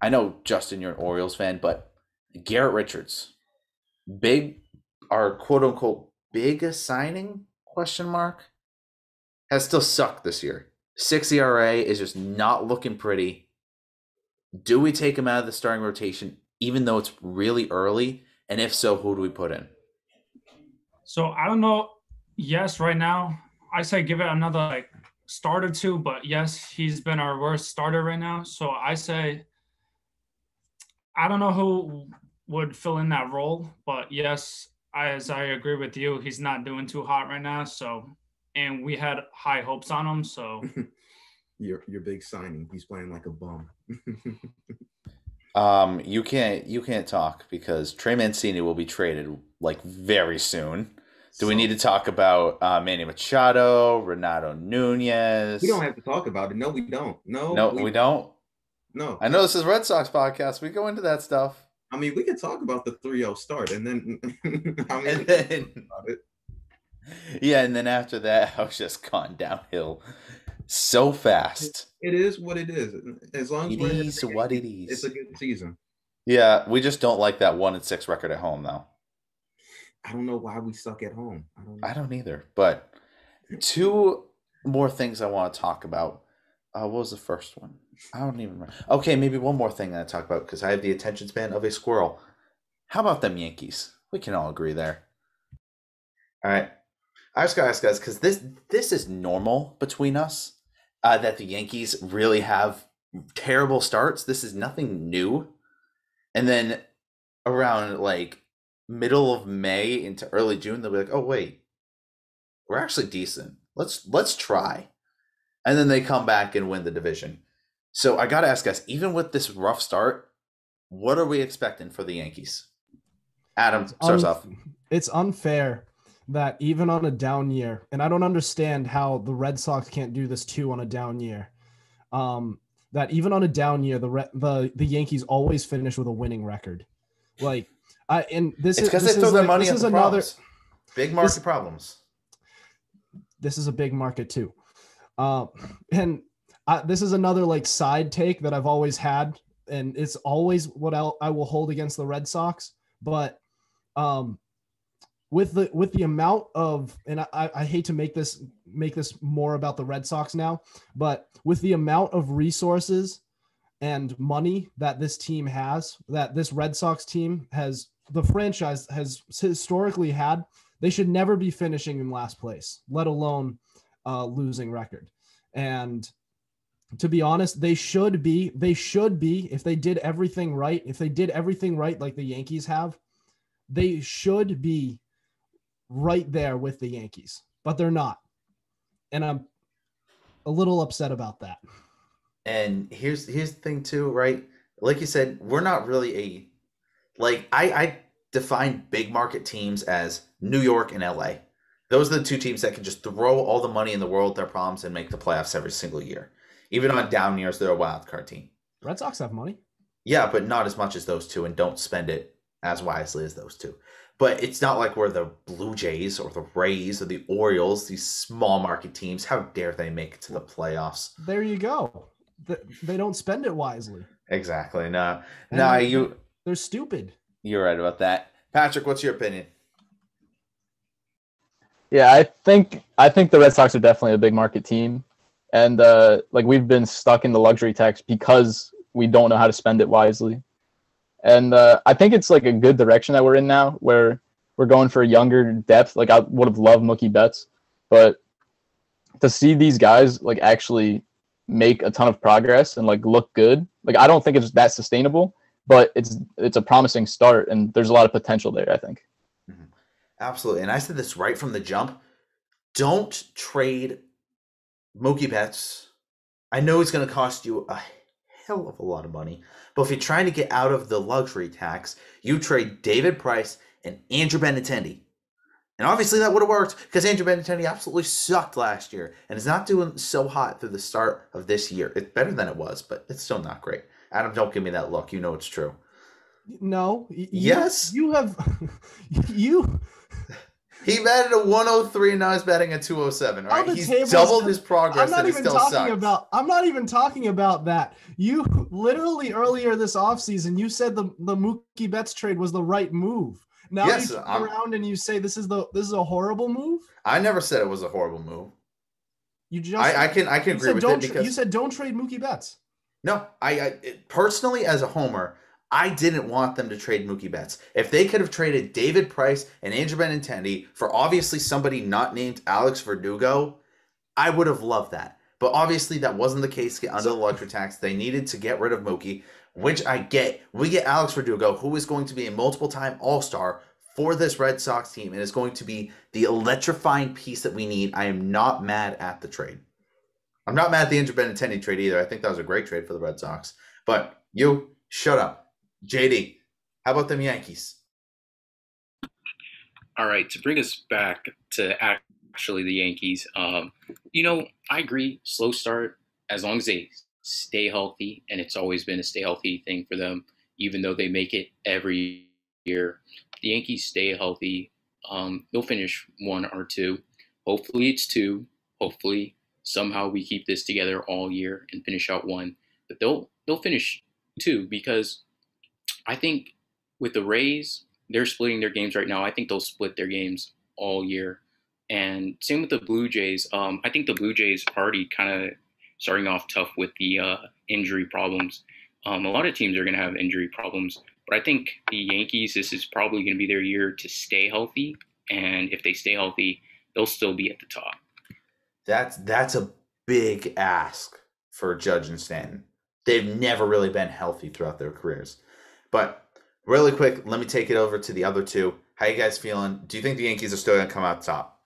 [0.00, 1.92] I know Justin, you're an Orioles fan, but
[2.44, 3.34] Garrett Richards,
[4.20, 4.60] big
[5.10, 8.44] our quote unquote big signing question mark
[9.50, 10.68] has still sucked this year.
[10.96, 13.48] Six ERA is just not looking pretty.
[14.62, 18.24] Do we take him out of the starting rotation, even though it's really early?
[18.48, 19.68] And if so, who do we put in?
[21.04, 21.90] So I don't know.
[22.36, 23.38] Yes, right now
[23.72, 24.90] I say give it another like
[25.26, 28.42] start or two, but yes, he's been our worst starter right now.
[28.42, 29.44] So I say
[31.18, 32.06] I don't know who
[32.46, 36.86] would fill in that role, but yes, as I agree with you, he's not doing
[36.86, 37.64] too hot right now.
[37.64, 38.16] So,
[38.54, 40.22] and we had high hopes on him.
[40.22, 40.62] So,
[41.58, 43.68] your your big signing, he's playing like a bum.
[45.54, 50.90] um, you can't you can't talk because Trey Mancini will be traded like very soon.
[51.38, 55.62] Do so, we need to talk about uh, Manny Machado, Renato Nunez?
[55.62, 56.56] We don't have to talk about it.
[56.56, 57.16] No, we don't.
[57.26, 58.28] No, no, we, we don't.
[58.94, 60.60] No, I know this is Red Sox podcast.
[60.60, 61.64] We go into that stuff.
[61.90, 64.20] I mean, we could talk about the 3-0 start and then
[64.90, 65.86] I mean, and then,
[67.40, 70.02] Yeah, and then after that, I was just gone downhill
[70.66, 71.86] so fast.
[72.00, 72.94] It is what it is.
[73.34, 74.90] As long as it is what it is.
[74.90, 75.76] It's a good season.
[76.26, 78.84] Yeah, we just don't like that one and six record at home, though.
[80.04, 81.46] I don't know why we suck at home.
[81.56, 81.84] I don't.
[81.84, 82.46] I don't either.
[82.54, 82.92] But
[83.60, 84.24] two
[84.64, 86.22] more things I want to talk about.
[86.74, 87.74] Uh, what was the first one?
[88.14, 88.74] I don't even remember.
[88.90, 91.64] Okay, maybe one more thing I talk about because I have the attention span of
[91.64, 92.20] a squirrel.
[92.88, 93.92] How about them Yankees?
[94.12, 95.04] We can all agree there.
[96.44, 96.70] All right.
[97.34, 100.54] I just gotta ask guys because this this is normal between us
[101.02, 102.84] uh, that the Yankees really have
[103.34, 104.24] terrible starts.
[104.24, 105.48] This is nothing new.
[106.34, 106.80] And then
[107.46, 108.42] around like
[108.88, 111.62] middle of May into early June, they'll be like, "Oh wait,
[112.68, 113.54] we're actually decent.
[113.76, 114.88] Let's let's try."
[115.68, 117.42] And then they come back and win the division.
[117.92, 120.30] So I got to ask guys, even with this rough start,
[120.88, 122.68] what are we expecting for the Yankees?
[123.54, 124.46] Adam starts un- off.
[124.90, 125.84] It's unfair
[126.28, 130.14] that even on a down year, and I don't understand how the Red Sox can't
[130.14, 131.50] do this too on a down year.
[132.12, 132.60] Um,
[132.92, 136.12] that even on a down year, the re- the the Yankees always finish with a
[136.12, 136.86] winning record.
[137.42, 137.68] Like,
[138.08, 140.36] I and this it's is because they throw their like, money this is another problems.
[140.96, 141.96] big market this, problems.
[143.38, 144.54] this is a big market too.
[145.18, 145.46] Uh,
[145.92, 146.22] and
[146.66, 150.94] I, this is another like side take that I've always had, and it's always what
[150.94, 152.72] I'll, I will hold against the Red Sox.
[153.02, 153.38] But
[153.96, 154.38] um,
[155.30, 159.20] with the with the amount of, and I, I hate to make this make this
[159.20, 160.62] more about the Red Sox now,
[160.94, 163.20] but with the amount of resources
[163.80, 169.22] and money that this team has, that this Red Sox team has, the franchise has
[169.40, 170.44] historically had,
[170.80, 173.58] they should never be finishing in last place, let alone
[174.08, 175.10] uh, losing record.
[175.52, 176.08] And
[176.98, 180.96] to be honest, they should be, they should be, if they did everything right, if
[180.96, 182.98] they did everything right like the Yankees have,
[183.68, 184.98] they should be
[185.90, 188.18] right there with the Yankees, but they're not.
[189.12, 189.46] And I'm
[190.46, 191.58] a little upset about that.
[192.46, 194.48] And here's here's the thing too, right?
[194.80, 196.46] Like you said, we're not really a
[197.18, 197.98] like I I
[198.32, 201.34] define big market teams as New York and LA.
[201.90, 204.32] Those are the two teams that can just throw all the money in the world
[204.32, 206.30] at their problems and make the playoffs every single year.
[206.70, 208.50] Even on down years, they're a wild card team.
[208.82, 209.56] Red Sox have money.
[210.04, 213.34] Yeah, but not as much as those two, and don't spend it as wisely as
[213.34, 213.74] those two.
[214.18, 218.06] But it's not like we're the Blue Jays or the Rays or the Orioles, these
[218.06, 219.24] small market teams.
[219.24, 221.12] How dare they make it to the playoffs?
[221.26, 222.06] There you go.
[222.82, 224.04] They don't spend it wisely.
[224.28, 224.90] Exactly.
[224.90, 225.22] No,
[225.52, 226.16] no, you.
[226.44, 227.12] They're stupid.
[227.42, 228.86] You're right about that, Patrick.
[228.86, 229.46] What's your opinion?
[231.90, 235.04] Yeah, I think I think the Red Sox are definitely a big market team,
[235.52, 239.46] and uh, like we've been stuck in the luxury tax because we don't know how
[239.46, 240.42] to spend it wisely,
[241.24, 244.20] and uh, I think it's like a good direction that we're in now, where
[244.58, 245.96] we're going for younger depth.
[245.96, 247.46] Like I would have loved Mookie Betts,
[247.88, 248.16] but
[249.20, 251.02] to see these guys like actually
[251.46, 254.72] make a ton of progress and like look good, like I don't think it's that
[254.72, 255.34] sustainable,
[255.66, 258.70] but it's it's a promising start, and there's a lot of potential there.
[258.70, 259.02] I think.
[260.20, 260.62] Absolutely.
[260.62, 262.00] And I said this right from the jump.
[262.74, 263.98] Don't trade
[265.00, 265.88] Mookie Betts.
[266.50, 267.80] I know it's going to cost you a
[268.46, 269.42] hell of a lot of money,
[269.74, 273.58] but if you're trying to get out of the luxury tax, you trade David Price
[273.84, 275.00] and Andrew Benintendi.
[275.78, 279.46] And obviously that would have worked because Andrew Benintendi absolutely sucked last year and is
[279.46, 281.92] not doing so hot through the start of this year.
[281.94, 283.84] It's better than it was, but it's still not great.
[284.10, 285.12] Adam, don't give me that look.
[285.12, 285.74] You know it's true.
[286.60, 287.06] No.
[287.10, 287.92] yes.
[287.92, 288.36] You have
[289.28, 289.80] you
[290.84, 293.44] he batted a 103 and now he's batting a 207.
[293.46, 295.04] Right, he's doubled his progress.
[295.04, 295.92] I'm not even talking sucks.
[295.92, 296.28] about.
[296.32, 297.96] I'm not even talking about that.
[298.16, 302.92] You literally earlier this offseason, you said the the Mookie Betts trade was the right
[302.92, 303.44] move.
[303.70, 306.04] Now yes, you turn I'm, around and you say this is the this is a
[306.04, 306.82] horrible move.
[307.04, 308.52] I never said it was a horrible move.
[309.50, 311.94] You just I, I can I can agree with it because you said don't trade
[311.94, 312.56] Mookie Betts.
[313.04, 313.74] No, I, I
[314.08, 315.36] personally as a homer,
[315.70, 317.58] I didn't want them to trade Mookie Betts.
[317.74, 322.40] If they could have traded David Price and Andrew Benintendi for obviously somebody not named
[322.46, 323.58] Alex Verdugo,
[324.16, 325.18] I would have loved that.
[325.38, 327.76] But obviously that wasn't the case under the luxury tax.
[327.76, 330.40] They needed to get rid of Mookie, which I get.
[330.52, 333.60] We get Alex Verdugo, who is going to be a multiple time All Star
[333.94, 337.66] for this Red Sox team and is going to be the electrifying piece that we
[337.66, 337.92] need.
[337.94, 339.58] I am not mad at the trade.
[340.46, 342.00] I'm not mad at the Andrew Benintendi trade either.
[342.00, 343.54] I think that was a great trade for the Red Sox.
[343.84, 345.47] But you, shut up.
[345.86, 346.36] JD,
[346.84, 347.76] how about them Yankees?
[349.96, 353.72] All right, to bring us back to actually the Yankees, um,
[354.12, 355.98] you know, I agree, slow start,
[356.30, 356.90] as long as they
[357.22, 360.24] stay healthy, and it's always been a stay healthy thing for them,
[360.58, 362.28] even though they make it every
[362.64, 363.00] year.
[363.42, 364.70] The Yankees stay healthy,
[365.10, 366.98] um, they'll finish one or two.
[367.46, 368.46] Hopefully, it's two.
[368.80, 372.56] Hopefully, somehow we keep this together all year and finish out one.
[372.88, 374.02] But they'll they'll finish
[374.40, 375.24] two because
[376.08, 376.54] I think
[376.98, 379.24] with the Rays, they're splitting their games right now.
[379.24, 381.40] I think they'll split their games all year.
[381.90, 383.46] And same with the Blue Jays.
[383.52, 385.50] Um, I think the Blue Jays are already kind of
[385.98, 387.36] starting off tough with the uh,
[387.68, 388.64] injury problems.
[389.06, 391.96] Um, a lot of teams are going to have injury problems, but I think the
[391.96, 394.96] Yankees, this is probably going to be their year to stay healthy.
[395.30, 396.62] And if they stay healthy,
[396.94, 397.94] they'll still be at the top.
[398.86, 399.70] That's that's a
[400.06, 401.18] big ask
[401.50, 402.64] for Judge and Stanton.
[403.04, 405.38] They've never really been healthy throughout their careers.
[405.90, 406.26] But
[406.66, 408.74] really quick, let me take it over to the other two.
[408.94, 409.80] How you guys feeling?
[409.86, 411.60] Do you think the Yankees are still going to come out top?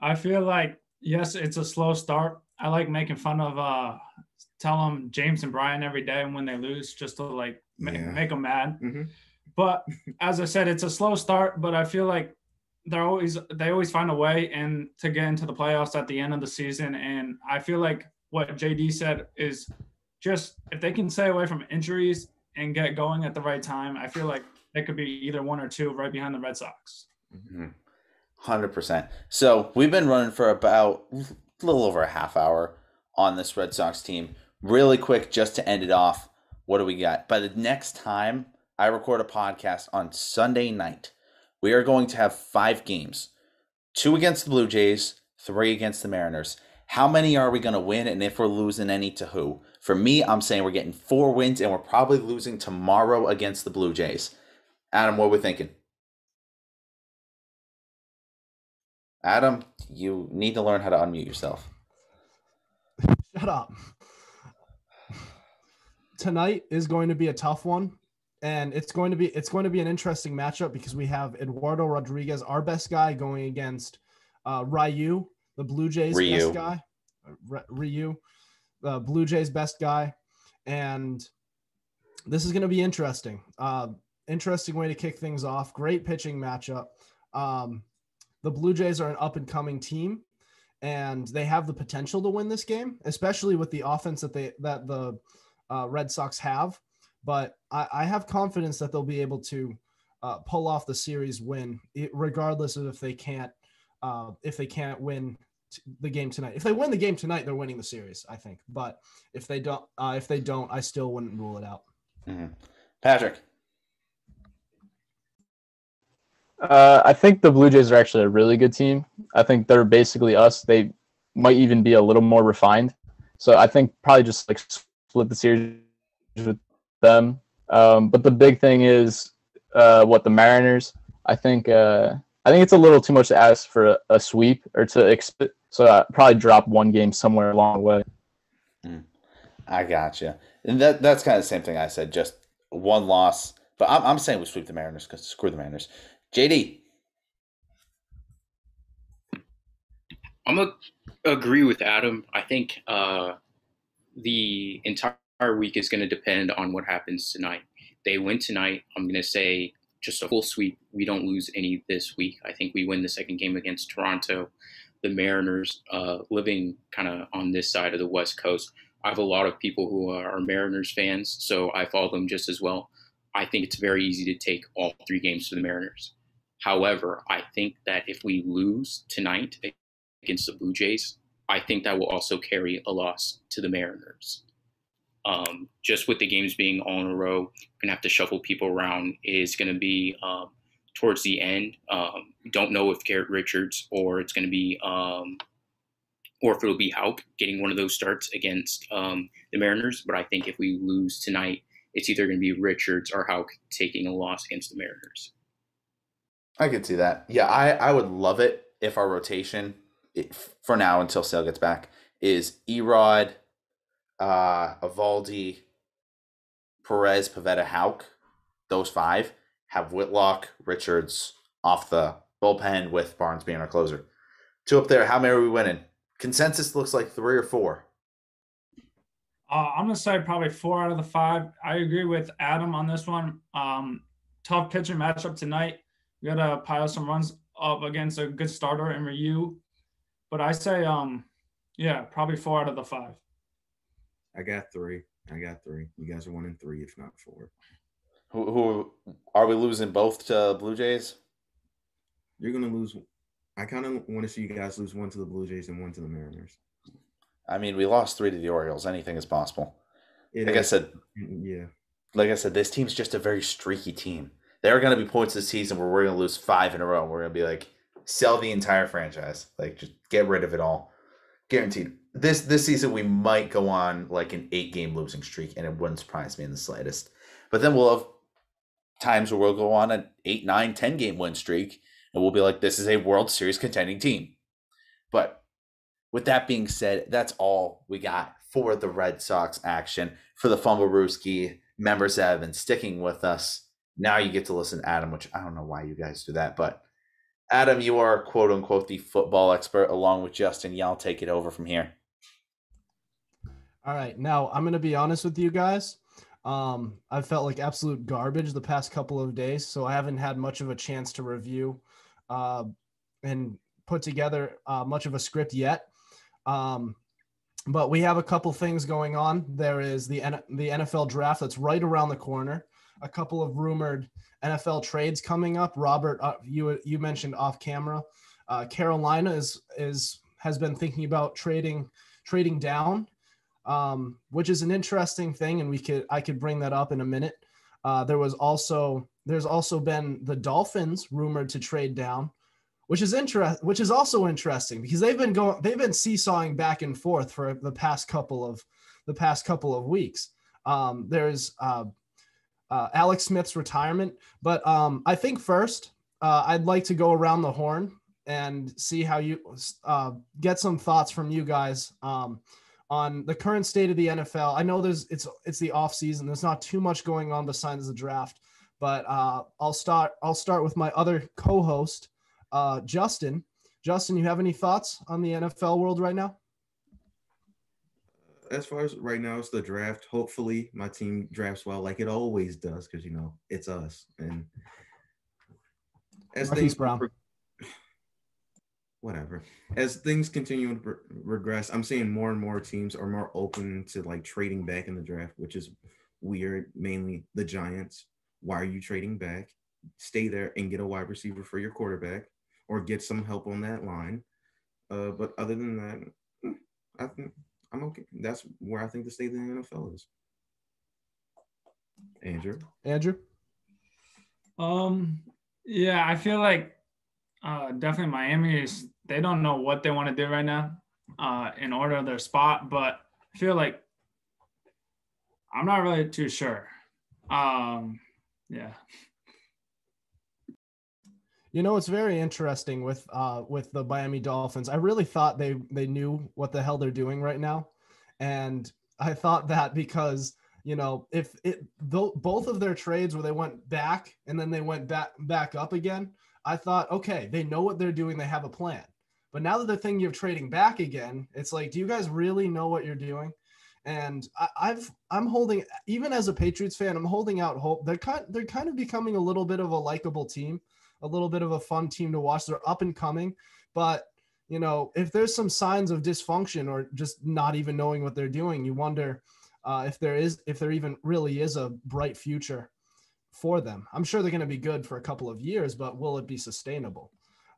[0.00, 2.40] I feel like yes, it's a slow start.
[2.58, 3.98] I like making fun of uh
[4.60, 8.10] tell them James and Brian every day when they lose just to like make, yeah.
[8.10, 8.78] make them mad.
[8.82, 9.02] Mm-hmm.
[9.56, 9.84] But
[10.20, 12.36] as I said, it's a slow start, but I feel like
[12.86, 16.18] they're always they always find a way and to get into the playoffs at the
[16.18, 16.94] end of the season.
[16.94, 19.68] And I feel like what JD said is
[20.20, 22.28] just if they can stay away from injuries
[22.60, 24.44] and get going at the right time, I feel like
[24.74, 27.06] it could be either one or two right behind the Red Sox.
[27.34, 27.68] Mm-hmm.
[28.36, 29.06] Hundred percent.
[29.28, 31.24] So we've been running for about a
[31.62, 32.76] little over a half hour
[33.16, 34.34] on this Red Sox team.
[34.62, 36.28] Really quick, just to end it off.
[36.66, 37.28] What do we got?
[37.28, 38.46] By the next time
[38.78, 41.12] I record a podcast on Sunday night,
[41.62, 43.30] we are going to have five games:
[43.94, 46.56] two against the Blue Jays, three against the Mariners.
[46.90, 49.60] How many are we going to win, and if we're losing any to who?
[49.80, 53.70] For me, I'm saying we're getting four wins, and we're probably losing tomorrow against the
[53.70, 54.34] Blue Jays.
[54.92, 55.68] Adam, what are we thinking?
[59.22, 61.70] Adam, you need to learn how to unmute yourself.
[63.38, 63.72] Shut up.
[66.18, 67.92] Tonight is going to be a tough one,
[68.42, 71.36] and it's going to be it's going to be an interesting matchup because we have
[71.36, 74.00] Eduardo Rodriguez, our best guy, going against
[74.44, 76.36] uh, Ryu, the Blue Jays Ryu.
[76.36, 76.82] best guy.
[77.50, 78.16] R- Ryu,
[78.82, 80.14] the Blue Jays best guy,
[80.66, 81.22] and
[82.26, 83.42] this is going to be interesting.
[83.58, 83.88] Uh,
[84.28, 85.74] interesting way to kick things off.
[85.74, 86.86] Great pitching matchup.
[87.34, 87.82] Um,
[88.42, 90.22] the Blue Jays are an up and coming team,
[90.82, 94.52] and they have the potential to win this game, especially with the offense that they
[94.60, 95.18] that the
[95.70, 96.78] uh, Red Sox have.
[97.22, 99.76] But I, I have confidence that they'll be able to
[100.22, 101.80] uh, pull off the series win,
[102.12, 103.52] regardless of if they can't
[104.02, 105.36] uh, if they can't win
[105.72, 106.54] t- the game tonight.
[106.56, 108.58] If they win the game tonight, they're winning the series, I think.
[108.68, 108.98] But
[109.34, 111.82] if they don't, uh, if they don't, I still wouldn't rule it out.
[112.28, 112.50] Mhm.
[113.02, 113.36] Patrick,
[116.60, 119.06] Uh, I think the Blue Jays are actually a really good team.
[119.34, 120.60] I think they're basically us.
[120.62, 120.92] They
[121.34, 122.94] might even be a little more refined.
[123.38, 125.78] So I think probably just like split the series
[126.36, 126.58] with
[127.00, 127.40] them.
[127.70, 129.30] Um, but the big thing is
[129.74, 130.92] uh, what the Mariners.
[131.24, 134.20] I think uh, I think it's a little too much to ask for a, a
[134.20, 135.52] sweep or to expect.
[135.70, 138.02] So I probably drop one game somewhere along the way.
[139.68, 140.38] I gotcha.
[140.64, 142.12] And that that's kind of the same thing I said.
[142.12, 142.34] Just
[142.70, 145.88] one loss, but I'm I'm saying we sweep the Mariners because screw the Mariners.
[146.34, 146.80] JD,
[150.46, 150.72] I'm gonna
[151.24, 152.24] agree with Adam.
[152.34, 153.34] I think uh,
[154.16, 155.14] the entire
[155.58, 157.62] week is going to depend on what happens tonight.
[158.04, 158.84] They win tonight.
[158.96, 160.78] I'm going to say just a full sweep.
[160.92, 162.38] We don't lose any this week.
[162.44, 164.48] I think we win the second game against Toronto.
[165.02, 169.18] The Mariners, uh, living kind of on this side of the West Coast, I have
[169.18, 172.90] a lot of people who are Mariners fans, so I follow them just as well.
[173.34, 176.12] I think it's very easy to take all three games to the Mariners.
[176.60, 179.56] However, I think that if we lose tonight
[180.22, 181.16] against the Blue Jays,
[181.48, 184.44] I think that will also carry a loss to the Mariners.
[185.24, 188.40] Um, just with the games being all in a row, we're gonna have to shuffle
[188.40, 189.14] people around.
[189.24, 190.50] Is gonna be um,
[190.94, 191.76] towards the end.
[191.90, 195.36] Um, don't know if Garrett Richards or it's gonna be um,
[196.42, 200.02] or if it'll be Houck getting one of those starts against um, the Mariners.
[200.06, 201.62] But I think if we lose tonight,
[201.94, 205.32] it's either gonna be Richards or Houck taking a loss against the Mariners.
[206.58, 207.24] I could see that.
[207.28, 209.74] Yeah, I I would love it if our rotation,
[210.14, 213.32] if, for now until Sale gets back, is Erod,
[214.20, 215.60] uh, Eovaldi,
[216.86, 218.04] Perez, Pivetta, Houck.
[218.68, 219.32] Those five
[219.66, 221.32] have Whitlock, Richards
[221.64, 224.06] off the bullpen with Barnes being our closer.
[224.66, 225.06] Two up there.
[225.06, 225.80] How many are we winning?
[226.18, 227.86] Consensus looks like three or four.
[229.50, 231.50] Uh, I'm gonna say probably four out of the five.
[231.64, 233.40] I agree with Adam on this one.
[233.52, 234.02] Um,
[234.44, 235.78] tough pitching matchup tonight.
[236.22, 239.56] We gotta pile some runs up against a good starter in Ryu.
[240.30, 241.24] But I say, um,
[241.76, 243.14] yeah, probably four out of the five.
[244.36, 245.02] I got three.
[245.32, 245.86] I got three.
[245.96, 247.50] You guys are one and three, if not four.
[248.30, 248.92] Who, who
[249.34, 251.16] are we losing both to Blue Jays?
[252.38, 252.96] You're gonna lose.
[253.56, 255.80] I kind of want to see you guys lose one to the Blue Jays and
[255.80, 256.56] one to the Mariners.
[257.48, 258.86] I mean, we lost three to the Orioles.
[258.86, 259.74] Anything is possible.
[260.32, 261.64] It Like I said, yeah.
[262.14, 264.30] like I said, this team's just a very streaky team.
[264.62, 266.80] There are going to be points this season where we're going to lose five in
[266.80, 267.02] a row.
[267.02, 267.66] And we're going to be like,
[268.04, 270.92] sell the entire franchise, like just get rid of it all,
[271.48, 271.92] guaranteed.
[272.12, 275.76] This this season we might go on like an eight game losing streak, and it
[275.76, 277.10] wouldn't surprise me in the slightest.
[277.50, 278.06] But then we'll have
[279.00, 281.80] times where we'll go on an eight, nine, ten game win streak,
[282.12, 284.34] and we'll be like, this is a World Series contending team.
[285.12, 285.42] But
[286.12, 290.56] with that being said, that's all we got for the Red Sox action for the
[290.56, 293.68] Fumblerooski members that have been sticking with us.
[293.96, 296.32] Now you get to listen to Adam, which I don't know why you guys do
[296.32, 296.82] that, but
[297.50, 300.72] Adam, you are quote unquote the football expert along with Justin.
[300.72, 301.94] Y'all take it over from here.
[303.84, 305.96] All right, now I'm gonna be honest with you guys.
[306.44, 310.38] Um, I've felt like absolute garbage the past couple of days, so I haven't had
[310.38, 311.80] much of a chance to review
[312.28, 312.64] uh,
[313.22, 315.88] and put together uh, much of a script yet.
[316.46, 316.94] Um,
[317.66, 319.44] but we have a couple things going on.
[319.48, 322.66] There is the N- the NFL draft that's right around the corner.
[323.02, 324.08] A couple of rumored
[324.44, 325.72] NFL trades coming up.
[325.76, 328.02] Robert, uh, you you mentioned off camera
[328.48, 331.88] Uh, Carolina is is has been thinking about trading
[332.24, 333.06] trading down,
[333.70, 337.00] um, which is an interesting thing, and we could I could bring that up in
[337.00, 337.34] a minute.
[337.84, 342.30] Uh, there was also there's also been the Dolphins rumored to trade down,
[342.88, 346.82] which is interest which is also interesting because they've been going they've been seesawing back
[346.82, 348.60] and forth for the past couple of
[349.06, 350.30] the past couple of weeks.
[350.66, 351.84] Um, there's uh,
[352.70, 357.42] uh, Alex Smith's retirement, but um, I think first uh, I'd like to go around
[357.42, 357.92] the horn
[358.26, 359.38] and see how you
[359.84, 360.10] uh,
[360.40, 362.40] get some thoughts from you guys um,
[362.90, 364.54] on the current state of the NFL.
[364.56, 366.26] I know there's it's it's the off season.
[366.26, 368.40] There's not too much going on besides the draft,
[368.80, 372.08] but uh, I'll start I'll start with my other co-host,
[372.52, 373.44] uh, Justin.
[373.82, 376.36] Justin, you have any thoughts on the NFL world right now?
[378.50, 380.06] As far as right now, it's the draft.
[380.10, 384.06] Hopefully, my team drafts well, like it always does, because you know it's us.
[384.18, 384.44] And
[386.34, 386.98] as Marquise things Brown
[389.00, 389.42] whatever.
[389.76, 394.02] As things continue to regress, I'm seeing more and more teams are more open to
[394.02, 395.70] like trading back in the draft, which is
[396.20, 396.70] weird.
[396.74, 398.06] Mainly the Giants.
[398.42, 399.48] Why are you trading back?
[399.96, 402.24] Stay there and get a wide receiver for your quarterback,
[402.68, 404.22] or get some help on that line.
[404.90, 406.08] Uh, but other than that,
[406.42, 406.52] hmm,
[406.98, 407.32] I think
[407.72, 408.04] I'm okay.
[408.12, 410.06] That's where I think the state of the NFL is.
[412.22, 412.58] Andrew.
[412.84, 413.16] Andrew.
[414.58, 415.22] Um.
[415.64, 416.74] Yeah, I feel like
[417.42, 420.72] uh, definitely Miami is they don't know what they want to do right now
[421.18, 423.00] uh, in order of their spot, but
[423.34, 423.82] I feel like
[425.52, 426.68] I'm not really too sure.
[427.30, 428.00] Um,
[428.48, 428.72] yeah.
[431.52, 434.68] You know, it's very interesting with uh, with the Miami Dolphins.
[434.68, 437.68] I really thought they they knew what the hell they're doing right now,
[438.20, 438.70] and
[439.00, 443.68] I thought that because you know if it both of their trades where they went
[443.68, 446.12] back and then they went back back up again
[446.44, 448.84] I thought, okay, they know what they're doing, they have a plan.
[449.32, 452.48] But now that they're thinking of trading back again, it's like, do you guys really
[452.48, 453.32] know what you're doing?
[453.84, 457.86] And I, I've I'm holding even as a Patriots fan, I'm holding out hope.
[457.86, 460.60] They're kind they're kind of becoming a little bit of a likable team,
[461.02, 462.46] a little bit of a fun team to watch.
[462.46, 463.34] They're up and coming,
[463.74, 464.04] but
[464.48, 468.28] you know, if there's some signs of dysfunction or just not even knowing what they're
[468.28, 469.22] doing, you wonder
[469.64, 472.70] uh, if there is if there even really is a bright future
[473.30, 473.86] for them.
[473.92, 476.26] I'm sure they're going to be good for a couple of years, but will it
[476.26, 477.12] be sustainable?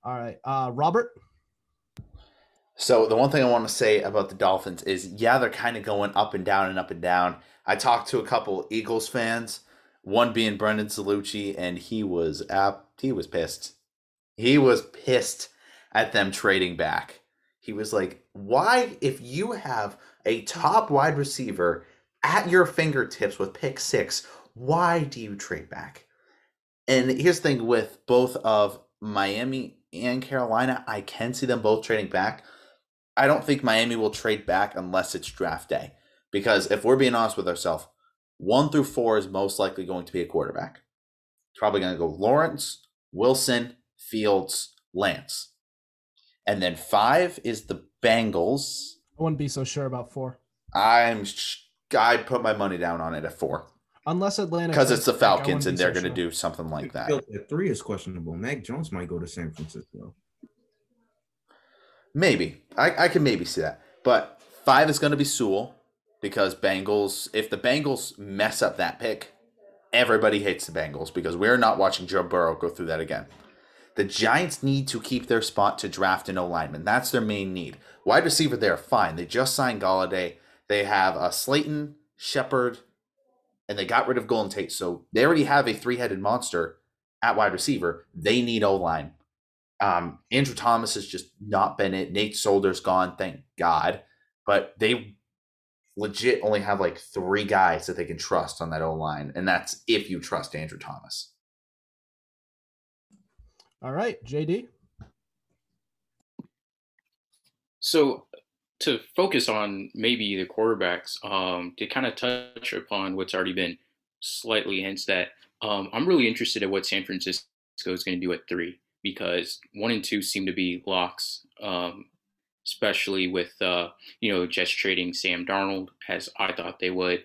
[0.05, 1.11] All right, uh, Robert.
[2.75, 5.77] So the one thing I want to say about the Dolphins is, yeah, they're kind
[5.77, 7.37] of going up and down and up and down.
[7.66, 9.61] I talked to a couple Eagles fans,
[10.03, 13.75] one being Brendan Zalucci, and he was app he was pissed.
[14.37, 15.49] He was pissed
[15.93, 17.20] at them trading back.
[17.61, 21.85] He was like, "Why, if you have a top wide receiver
[22.23, 26.07] at your fingertips with pick six, why do you trade back?
[26.88, 31.84] And here's the thing with both of Miami and Carolina, I can see them both
[31.84, 32.44] trading back.
[33.16, 35.92] I don't think Miami will trade back unless it's draft day.
[36.30, 37.86] Because if we're being honest with ourselves,
[38.38, 40.80] one through four is most likely going to be a quarterback.
[41.57, 45.53] Probably going to go Lawrence, Wilson, Fields, Lance.
[46.46, 48.94] And then five is the Bengals.
[49.18, 50.40] I wouldn't be so sure about four.
[50.74, 51.24] I'm
[51.96, 53.66] I'd put my money down on it at four.
[54.05, 57.24] Unless Atlanta, because it's the Falcons and they're going to do something like that.
[57.48, 58.34] Three is questionable.
[58.34, 60.14] Mac Jones might go to San Francisco.
[62.14, 65.76] Maybe I, I can maybe see that, but five is going to be Sewell
[66.20, 67.28] because Bengals.
[67.32, 69.32] If the Bengals mess up that pick,
[69.92, 73.26] everybody hates the Bengals because we're not watching Joe Burrow go through that again.
[73.94, 76.84] The Giants need to keep their spot to draft an O lineman.
[76.84, 77.76] That's their main need.
[78.05, 79.16] Wide receiver, they're fine.
[79.16, 80.36] They just signed Golladay.
[80.68, 82.78] They have a uh, Slayton, Shepard,
[83.69, 84.73] and they got rid of Golden Tate.
[84.73, 86.79] So they already have a three headed monster
[87.23, 88.07] at wide receiver.
[88.15, 89.13] They need O line.
[89.81, 92.13] Um, Andrew Thomas has just not been it.
[92.13, 94.03] Nate Solder's gone, thank God.
[94.47, 95.17] But they
[95.97, 99.47] legit only have like three guys that they can trust on that O line, and
[99.47, 101.33] that's if you trust Andrew Thomas.
[103.83, 104.69] All right, JD.
[107.81, 108.27] So
[108.83, 113.78] to focus on maybe the quarterbacks, um, to kind of touch upon what's already been
[114.20, 115.28] slightly hints that
[115.62, 117.45] um, I'm really interested in what San Francisco
[117.87, 122.07] is going to do at three because one and two seem to be locks, um,
[122.66, 123.89] especially with uh,
[124.20, 127.24] you know just trading Sam Darnold as I thought they would.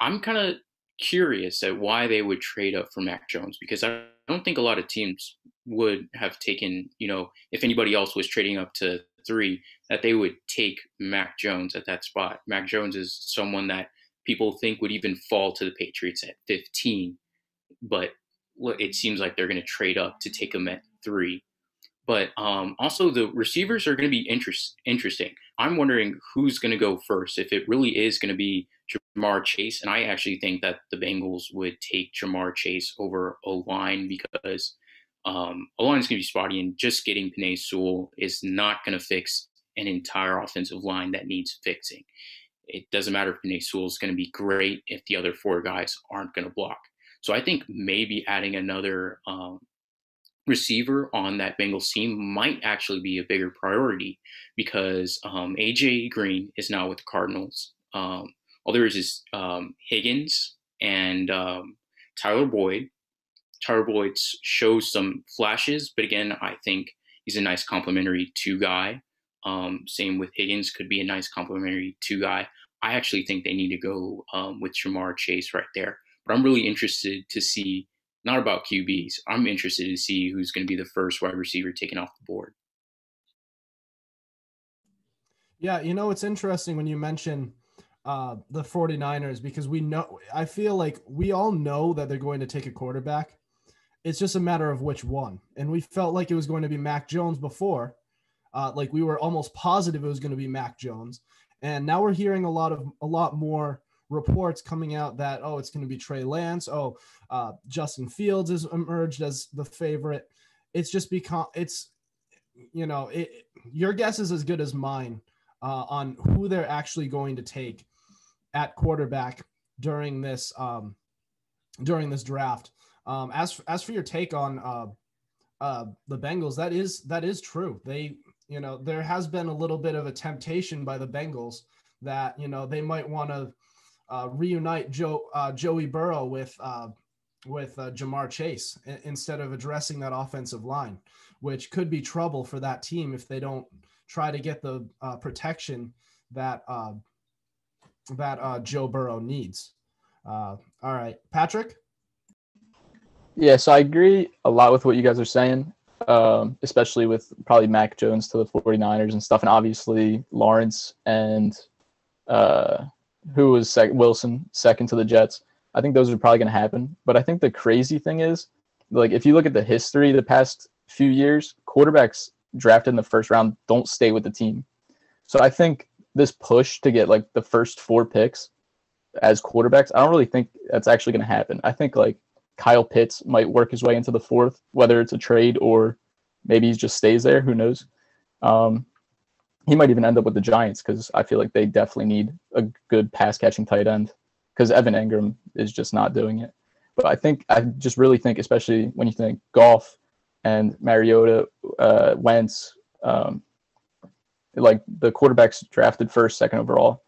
[0.00, 0.56] I'm kind of
[1.00, 4.62] curious at why they would trade up for Mac Jones because I don't think a
[4.62, 5.36] lot of teams
[5.66, 10.14] would have taken you know if anybody else was trading up to three, that they
[10.14, 12.40] would take Mac Jones at that spot.
[12.48, 13.90] Mac Jones is someone that
[14.26, 17.16] people think would even fall to the Patriots at 15,
[17.82, 18.10] but
[18.78, 21.44] it seems like they're going to trade up to take him at three.
[22.06, 25.30] But um, also, the receivers are going to be interest, interesting.
[25.58, 27.38] I'm wondering who's going to go first.
[27.38, 30.96] If it really is going to be Ja'Marr Chase, and I actually think that the
[30.96, 34.76] Bengals would take Ja'Marr Chase over O line because
[35.24, 38.98] um, line is going to be spotty, and just getting Penei Sewell is not going
[38.98, 42.02] to fix an entire offensive line that needs fixing.
[42.66, 45.62] It doesn't matter if Penei Sewell is going to be great if the other four
[45.62, 46.78] guys aren't going to block.
[47.20, 49.60] So I think maybe adding another um,
[50.46, 54.18] receiver on that Bengals team might actually be a bigger priority
[54.56, 57.74] because um, AJ Green is now with the Cardinals.
[57.94, 58.32] Um,
[58.64, 61.76] all there is is um, Higgins and um,
[62.20, 62.88] Tyler Boyd.
[63.66, 63.86] Tyler
[64.42, 66.90] shows some flashes, but again, I think
[67.24, 69.02] he's a nice complementary two guy.
[69.44, 72.48] Um, same with Higgins, could be a nice complementary two guy.
[72.82, 75.98] I actually think they need to go um, with Ja'Marr Chase right there.
[76.26, 77.88] But I'm really interested to see,
[78.24, 81.72] not about QBs, I'm interested to see who's going to be the first wide receiver
[81.72, 82.54] taken off the board.
[85.58, 87.52] Yeah, you know, it's interesting when you mention
[88.04, 92.40] uh, the 49ers because we know, I feel like we all know that they're going
[92.40, 93.37] to take a quarterback.
[94.08, 95.38] It's just a matter of which one.
[95.58, 97.94] And we felt like it was going to be Mac Jones before.
[98.54, 101.20] Uh, like we were almost positive it was going to be Mac Jones.
[101.60, 105.58] And now we're hearing a lot of a lot more reports coming out that oh
[105.58, 106.96] it's going to be Trey Lance, oh
[107.28, 110.30] uh, Justin Fields has emerged as the favorite.
[110.72, 111.90] It's just become it's
[112.72, 113.30] you know it,
[113.70, 115.20] your guess is as good as mine
[115.60, 117.84] uh, on who they're actually going to take
[118.54, 119.42] at quarterback
[119.80, 120.94] during this um,
[121.82, 122.70] during this draft.
[123.08, 124.86] Um, as as for your take on uh,
[125.62, 127.80] uh, the Bengals, that is that is true.
[127.84, 128.16] They
[128.48, 131.62] you know there has been a little bit of a temptation by the Bengals
[132.02, 133.52] that you know they might want to
[134.10, 136.88] uh, reunite Joe uh, Joey Burrow with uh,
[137.46, 140.98] with uh, Ja'Marr Chase instead of addressing that offensive line,
[141.40, 143.66] which could be trouble for that team if they don't
[144.06, 145.94] try to get the uh, protection
[146.32, 146.92] that uh,
[148.16, 149.72] that Joe Burrow needs.
[150.26, 151.76] all right, Patrick.
[153.40, 155.72] Yeah, so I agree a lot with what you guys are saying,
[156.08, 161.56] um, especially with probably Mac Jones to the 49ers and stuff, and obviously Lawrence and
[162.26, 162.86] uh,
[163.36, 165.44] who was sec- Wilson second to the Jets.
[165.72, 166.96] I think those are probably going to happen.
[167.06, 168.48] But I think the crazy thing is,
[168.90, 173.04] like, if you look at the history the past few years, quarterbacks drafted in the
[173.04, 174.64] first round don't stay with the team.
[175.26, 178.50] So I think this push to get like the first four picks
[179.22, 181.60] as quarterbacks, I don't really think that's actually going to happen.
[181.62, 182.16] I think like
[182.58, 185.96] Kyle Pitts might work his way into the fourth, whether it's a trade or
[186.44, 187.40] maybe he just stays there.
[187.40, 187.86] Who knows?
[188.42, 188.84] Um,
[189.66, 192.32] he might even end up with the Giants because I feel like they definitely need
[192.54, 194.12] a good pass catching tight end
[194.54, 196.52] because Evan Engram is just not doing it.
[196.96, 199.96] But I think I just really think, especially when you think Goff
[200.42, 201.46] and Mariota,
[201.78, 203.42] uh, Wentz, um,
[204.56, 207.02] like the quarterbacks drafted first, second overall,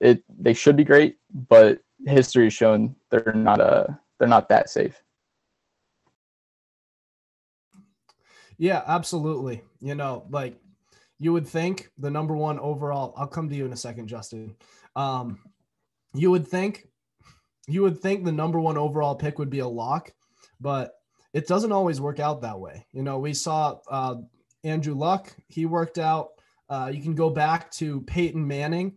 [0.00, 4.68] it they should be great, but history has shown they're not a they're not that
[4.68, 5.02] safe.
[8.58, 9.62] Yeah, absolutely.
[9.80, 10.60] You know, like
[11.18, 13.14] you would think the number one overall.
[13.16, 14.54] I'll come to you in a second, Justin.
[14.94, 15.40] Um,
[16.14, 16.86] you would think
[17.66, 20.12] you would think the number one overall pick would be a lock,
[20.60, 20.92] but
[21.32, 22.86] it doesn't always work out that way.
[22.92, 24.16] You know, we saw uh,
[24.64, 25.34] Andrew Luck.
[25.48, 26.32] He worked out.
[26.68, 28.96] Uh, you can go back to Peyton Manning.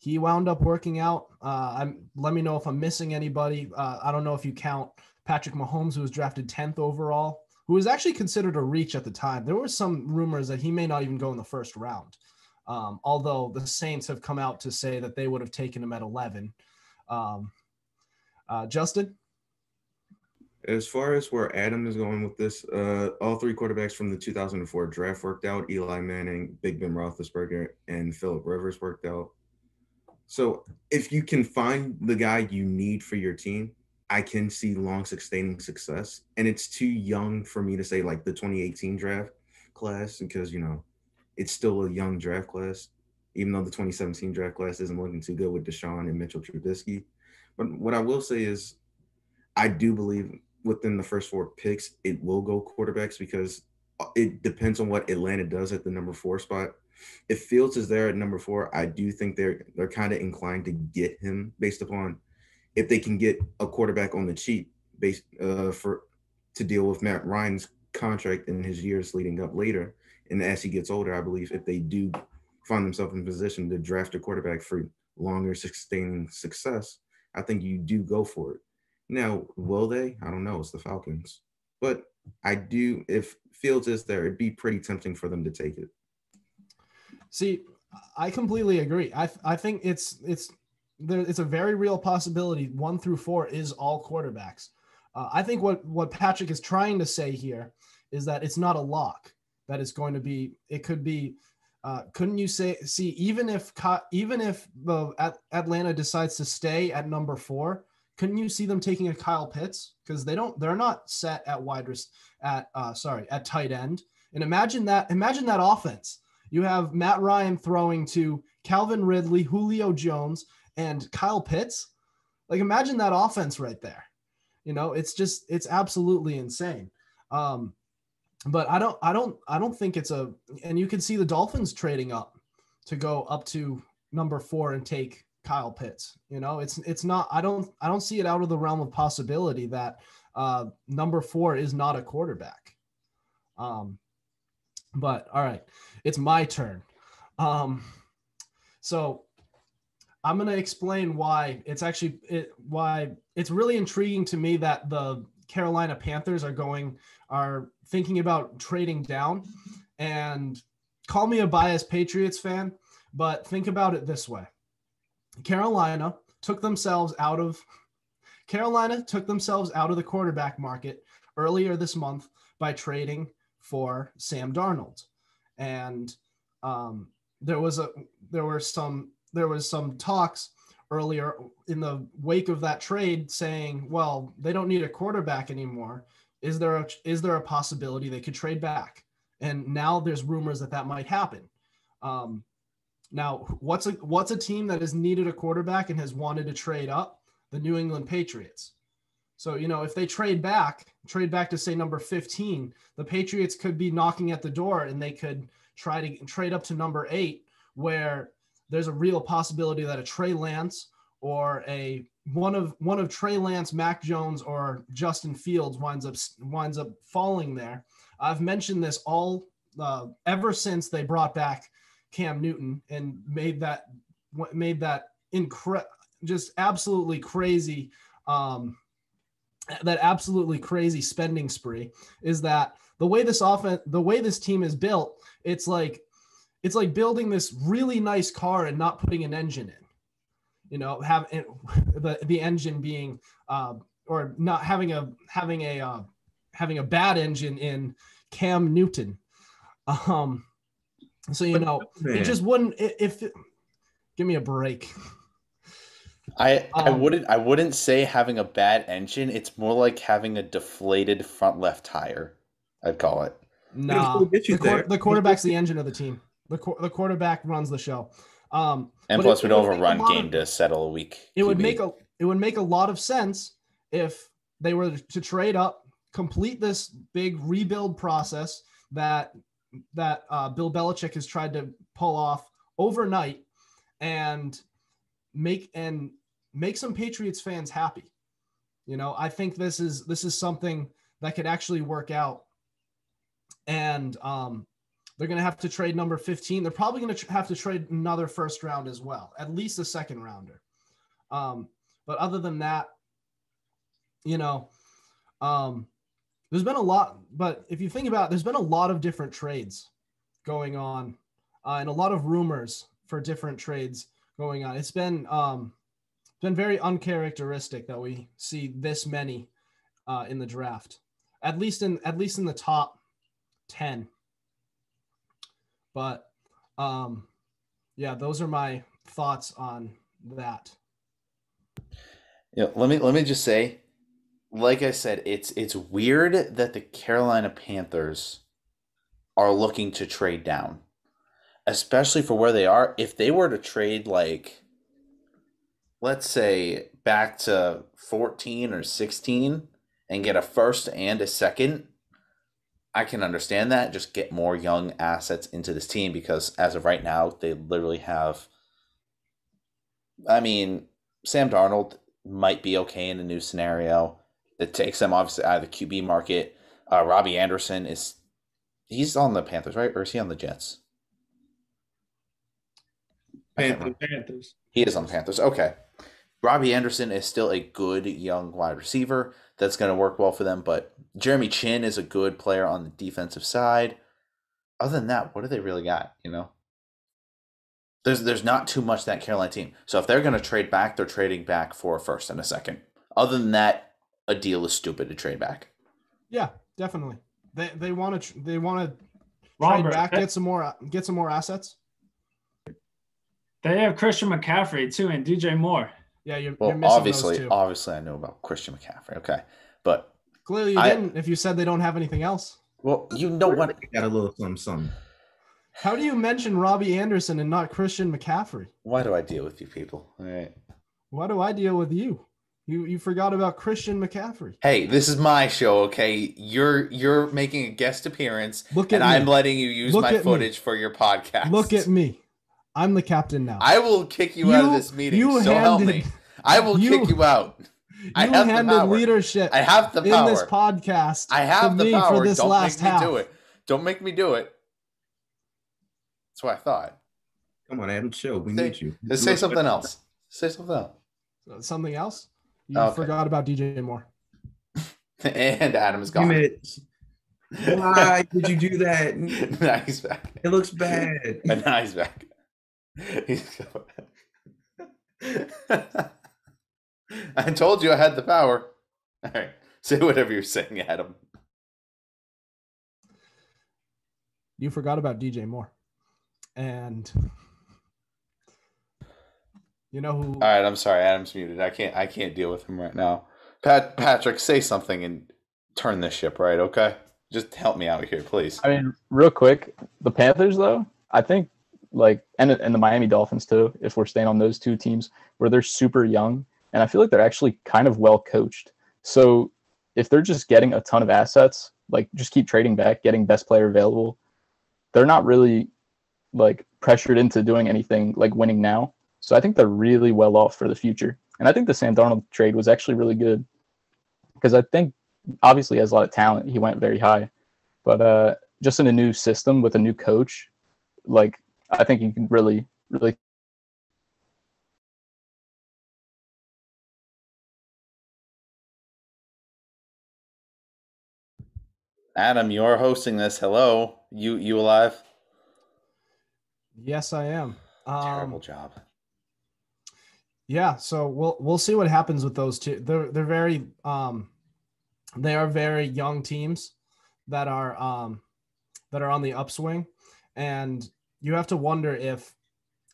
[0.00, 1.26] He wound up working out.
[1.40, 3.70] Uh, I'm, let me know if I'm missing anybody.
[3.76, 4.90] Uh, I don't know if you count
[5.24, 9.12] Patrick Mahomes, who was drafted 10th overall who was actually considered a reach at the
[9.12, 9.44] time.
[9.44, 12.16] There were some rumors that he may not even go in the first round,
[12.66, 15.92] um, although the Saints have come out to say that they would have taken him
[15.92, 16.52] at 11.
[17.08, 17.52] Um,
[18.48, 19.14] uh, Justin?
[20.66, 24.16] As far as where Adam is going with this, uh, all three quarterbacks from the
[24.16, 25.70] 2004 draft worked out.
[25.70, 29.30] Eli Manning, Big Ben Roethlisberger, and Philip Rivers worked out.
[30.30, 33.72] So if you can find the guy you need for your team,
[34.10, 36.20] I can see long sustaining success.
[36.36, 39.30] And it's too young for me to say like the 2018 draft
[39.74, 40.84] class because, you know,
[41.36, 42.90] it's still a young draft class,
[43.34, 47.02] even though the 2017 draft class isn't looking too good with Deshaun and Mitchell Trubisky.
[47.56, 48.76] But what I will say is,
[49.56, 53.62] I do believe within the first four picks, it will go quarterbacks because
[53.98, 56.70] uh, it depends on what Atlanta does at the number four spot.
[57.28, 60.64] If Fields is there at number four, I do think they're they're kind of inclined
[60.66, 62.18] to get him based upon
[62.76, 66.02] if they can get a quarterback on the cheap based uh, for
[66.54, 69.94] to deal with Matt Ryan's contract in his years leading up later.
[70.30, 72.12] And as he gets older, I believe if they do
[72.66, 76.98] find themselves in position to draft a quarterback for longer sustaining success,
[77.34, 78.60] I think you do go for it.
[79.08, 80.16] Now, will they?
[80.22, 80.60] I don't know.
[80.60, 81.40] It's the Falcons.
[81.80, 82.04] But
[82.44, 83.04] I do.
[83.08, 85.88] If Fields is there, it'd be pretty tempting for them to take it.
[87.30, 87.60] See,
[88.16, 89.12] I completely agree.
[89.14, 90.50] I I think it's it's
[90.98, 91.20] there.
[91.20, 92.66] It's a very real possibility.
[92.68, 94.68] One through four is all quarterbacks.
[95.14, 97.72] Uh, I think what what Patrick is trying to say here
[98.12, 99.32] is that it's not a lock.
[99.68, 100.52] That it's going to be.
[100.68, 101.36] It could be.
[101.82, 103.72] Uh, couldn't you say see even if
[104.12, 107.84] even if the Atlanta decides to stay at number four,
[108.18, 111.62] couldn't you see them taking a Kyle Pitts because they don't they're not set at
[111.62, 111.88] wide
[112.42, 114.02] at uh, sorry at tight end.
[114.34, 116.18] And imagine that imagine that offense.
[116.50, 120.46] You have Matt Ryan throwing to Calvin Ridley, Julio Jones,
[120.76, 121.88] and Kyle Pitts.
[122.48, 124.04] Like imagine that offense right there.
[124.64, 126.90] You know, it's just it's absolutely insane.
[127.30, 127.72] Um,
[128.46, 130.32] but I don't I don't I don't think it's a
[130.64, 132.38] and you can see the Dolphins trading up
[132.86, 133.82] to go up to
[134.12, 136.18] number four and take Kyle Pitts.
[136.28, 138.80] You know, it's it's not I don't I don't see it out of the realm
[138.80, 139.98] of possibility that
[140.34, 142.74] uh, number four is not a quarterback.
[143.58, 143.98] Um,
[144.94, 145.62] but all right,
[146.04, 146.82] it's my turn.
[147.38, 147.84] Um,
[148.80, 149.24] so
[150.22, 155.24] I'm gonna explain why it's actually it, why it's really intriguing to me that the
[155.48, 159.44] Carolina Panthers are going are thinking about trading down.
[159.98, 160.60] And
[161.08, 162.72] call me a biased Patriots fan,
[163.12, 164.46] but think about it this way:
[165.44, 167.60] Carolina took themselves out of
[168.46, 171.04] Carolina took themselves out of the quarterback market
[171.36, 172.28] earlier this month
[172.58, 173.28] by trading
[173.60, 175.04] for Sam Darnold,
[175.58, 176.14] and
[176.62, 177.08] um,
[177.40, 177.88] there was a
[178.30, 180.50] there were some there was some talks
[180.90, 181.34] earlier
[181.68, 186.04] in the wake of that trade saying, well, they don't need a quarterback anymore.
[186.42, 189.04] Is there a is there a possibility they could trade back?
[189.40, 191.48] And now there's rumors that that might happen.
[192.02, 192.44] Um,
[193.12, 196.52] now, what's a what's a team that has needed a quarterback and has wanted to
[196.52, 197.20] trade up?
[197.52, 198.72] The New England Patriots.
[199.40, 203.54] So, you know, if they trade back, trade back to say number 15, the Patriots
[203.54, 207.08] could be knocking at the door and they could try to trade up to number
[207.10, 208.32] 8 where
[208.68, 210.88] there's a real possibility that a Trey Lance
[211.22, 216.16] or a one of one of Trey Lance, Mac Jones, or Justin Fields winds up
[216.38, 217.82] winds up falling there.
[218.20, 219.46] I've mentioned this all
[219.78, 221.70] uh, ever since they brought back
[222.12, 223.86] Cam Newton and made that
[224.52, 225.86] made that incre-
[226.24, 227.90] just absolutely crazy,
[228.26, 228.76] um,
[229.82, 231.90] that absolutely crazy spending spree.
[232.22, 235.18] Is that the way this offense, the way this team is built?
[235.44, 236.00] It's like
[236.62, 239.86] it's like building this really nice car and not putting an engine in.
[240.70, 243.18] You know, have the the engine being
[243.48, 243.74] uh,
[244.06, 246.00] or not having a having a uh,
[246.54, 247.94] having a bad engine in
[248.30, 249.18] Cam Newton.
[249.86, 250.44] Um,
[251.32, 252.18] so you know, Man.
[252.18, 252.74] it just wouldn't.
[252.78, 253.32] If it,
[254.16, 254.92] give me a break.
[256.38, 259.30] I um, I wouldn't I wouldn't say having a bad engine.
[259.30, 262.36] It's more like having a deflated front left tire.
[262.82, 263.36] I'd call it.
[263.74, 266.20] No, nah, the, the quarterback's the engine of the team.
[266.48, 268.10] The the quarterback runs the show.
[268.52, 271.18] Um, and plus, it, we'd overrun game of, to settle a week.
[271.36, 271.46] It QB.
[271.46, 273.56] would make a it would make a lot of sense
[273.92, 274.28] if
[274.60, 278.62] they were to trade up, complete this big rebuild process
[278.92, 279.32] that
[279.94, 283.40] that uh, Bill Belichick has tried to pull off overnight
[284.00, 284.58] and
[285.34, 286.10] make and
[286.54, 288.12] make some Patriots fans happy.
[288.86, 290.88] You know, I think this is this is something
[291.20, 292.44] that could actually work out.
[293.66, 294.66] And um,
[295.16, 296.62] they're going to have to trade number 15.
[296.62, 299.84] They're probably going to have to trade another first round as well, at least a
[299.84, 300.62] second rounder.
[301.30, 301.68] Um,
[302.06, 302.88] but other than that,
[304.24, 304.70] you know,
[305.40, 305.86] um,
[306.50, 309.00] there's been a lot, but if you think about it, there's been a lot of
[309.00, 309.90] different trades
[310.44, 311.16] going on
[311.64, 314.76] uh, and a lot of rumors for different trades going on.
[314.76, 315.72] It's been um,
[316.40, 319.48] been very uncharacteristic that we see this many
[320.06, 321.00] uh, in the draft,
[321.42, 322.98] at least in at least in the top
[323.68, 324.08] ten.
[325.94, 326.26] But
[326.78, 327.28] um,
[327.96, 329.92] yeah, those are my thoughts on
[330.36, 330.72] that.
[332.54, 333.80] Yeah, let me let me just say
[334.52, 338.40] like I said, it's it's weird that the Carolina Panthers
[339.36, 340.80] are looking to trade down,
[341.66, 342.94] especially for where they are.
[342.98, 344.62] If they were to trade like,
[346.00, 349.68] let's say back to fourteen or sixteen
[350.08, 351.86] and get a first and a second,
[352.94, 353.92] I can understand that.
[353.92, 357.98] Just get more young assets into this team because as of right now, they literally
[357.98, 358.48] have.
[360.28, 360.86] I mean,
[361.24, 364.18] Sam Darnold might be okay in a new scenario
[364.58, 366.56] that takes them obviously out of the QB market.
[366.90, 368.16] Uh, Robbie Anderson is
[368.88, 369.92] he's on the Panthers, right?
[369.94, 370.78] Or is he on the Jets?
[373.56, 373.94] Panthers.
[374.00, 374.54] Panthers.
[374.70, 375.40] He is on the Panthers.
[375.40, 375.74] Okay.
[376.42, 380.44] Robbie Anderson is still a good young wide receiver that's going to work well for
[380.44, 380.62] them.
[380.62, 383.96] But Jeremy Chinn is a good player on the defensive side.
[384.78, 386.14] Other than that, what do they really got?
[386.24, 386.48] You know,
[388.04, 389.72] there's there's not too much that Carolina team.
[389.84, 392.44] So if they're going to trade back, they're trading back for a first and a
[392.44, 392.80] second.
[393.16, 393.92] Other than that,
[394.26, 395.68] a deal is stupid to trade back.
[396.30, 397.16] Yeah, definitely.
[397.52, 398.96] They they want to they want to
[399.66, 401.76] trade back, get some more get some more assets.
[403.62, 405.90] They have Christian McCaffrey too and DJ Moore.
[406.24, 407.50] Yeah, you're, Well, you're missing obviously, those two.
[407.50, 409.16] obviously, I know about Christian McCaffrey.
[409.18, 409.40] Okay,
[409.84, 410.14] but
[410.44, 411.16] Clearly, you I- didn't.
[411.16, 413.76] If you said they don't have anything else, well, you know what?
[413.92, 414.90] Got a little some some.
[415.72, 418.66] how do you mention Robbie Anderson and not Christian McCaffrey?
[418.82, 420.06] Why do I deal with you people?
[420.18, 420.52] All right.
[421.10, 422.26] Why do I deal with you?
[422.66, 424.54] You you forgot about Christian McCaffrey.
[424.62, 426.32] Hey, this is my show, okay?
[426.36, 430.08] You're you're making a guest appearance, Look at and I'm letting you use Look my
[430.10, 430.22] at me.
[430.22, 431.50] footage for your podcast.
[431.50, 432.20] Look at me.
[432.74, 433.58] I'm the captain now.
[433.60, 435.18] I will kick you, out of this meeting.
[435.18, 436.04] you so help me.
[436.44, 437.60] I will you- kick you out.
[438.14, 438.86] I you have the power.
[438.96, 441.26] leadership I have the power in this podcast.
[441.30, 442.16] I have the power.
[442.16, 443.02] for this Don't last make me half.
[443.02, 443.34] do it.
[443.66, 444.50] Don't make me do it.
[446.32, 446.96] That's what I thought.
[447.68, 448.38] Come on, Adam, chill.
[448.38, 448.96] We Say- need you.
[449.06, 449.98] Let's say something else.
[450.30, 450.96] Say something else.
[451.66, 452.28] Something else?
[452.68, 452.96] You Okay.
[452.96, 454.06] forgot about DJ Moore.
[455.24, 456.28] And Adam is gone.
[457.66, 459.16] Why did you do that?
[459.60, 460.32] now he's back.
[460.42, 461.40] It looks bad.
[461.46, 462.24] And now he's back.
[463.26, 463.60] He's
[467.36, 468.66] I told you I had the power.
[469.24, 469.50] All right.
[469.82, 471.14] Say whatever you're saying, Adam.
[474.58, 475.70] You forgot about DJ Moore.
[476.54, 477.10] And
[479.92, 481.02] you know who All right, I'm sorry.
[481.02, 481.60] Adam's muted.
[481.60, 483.26] I can't I can't deal with him right now.
[483.62, 485.30] Pat Patrick, say something and
[485.74, 486.96] turn this ship right, okay?
[487.32, 488.60] Just help me out here, please.
[488.64, 491.48] I mean, real quick, the Panthers though, I think
[491.92, 495.50] like and and the Miami Dolphins too, if we're staying on those two teams where
[495.50, 498.72] they're super young and I feel like they're actually kind of well coached.
[499.02, 499.50] So
[499.96, 503.46] if they're just getting a ton of assets, like just keep trading back, getting best
[503.48, 504.18] player available,
[504.92, 505.68] they're not really
[506.32, 508.94] like pressured into doing anything like winning now.
[509.20, 511.18] So I think they're really well off for the future.
[511.38, 513.44] And I think the Sam Darnold trade was actually really good
[514.34, 514.94] because I think
[515.42, 516.48] obviously has a lot of talent.
[516.48, 517.30] He went very high,
[517.84, 520.48] but uh, just in a new system with a new coach,
[521.04, 521.38] like
[521.70, 523.16] I think you can really, really
[532.16, 533.38] Adam, you're hosting this.
[533.38, 534.00] Hello.
[534.10, 535.00] You you alive?
[536.76, 537.56] Yes, I am.
[537.86, 538.72] Terrible Um, job.
[540.48, 542.80] yeah, so we'll we'll see what happens with those two.
[542.80, 544.28] They're they're very um
[545.16, 546.72] they are very young teams
[547.28, 548.20] that are um
[548.90, 549.86] that are on the upswing
[550.36, 550.88] and
[551.20, 552.34] you have to wonder if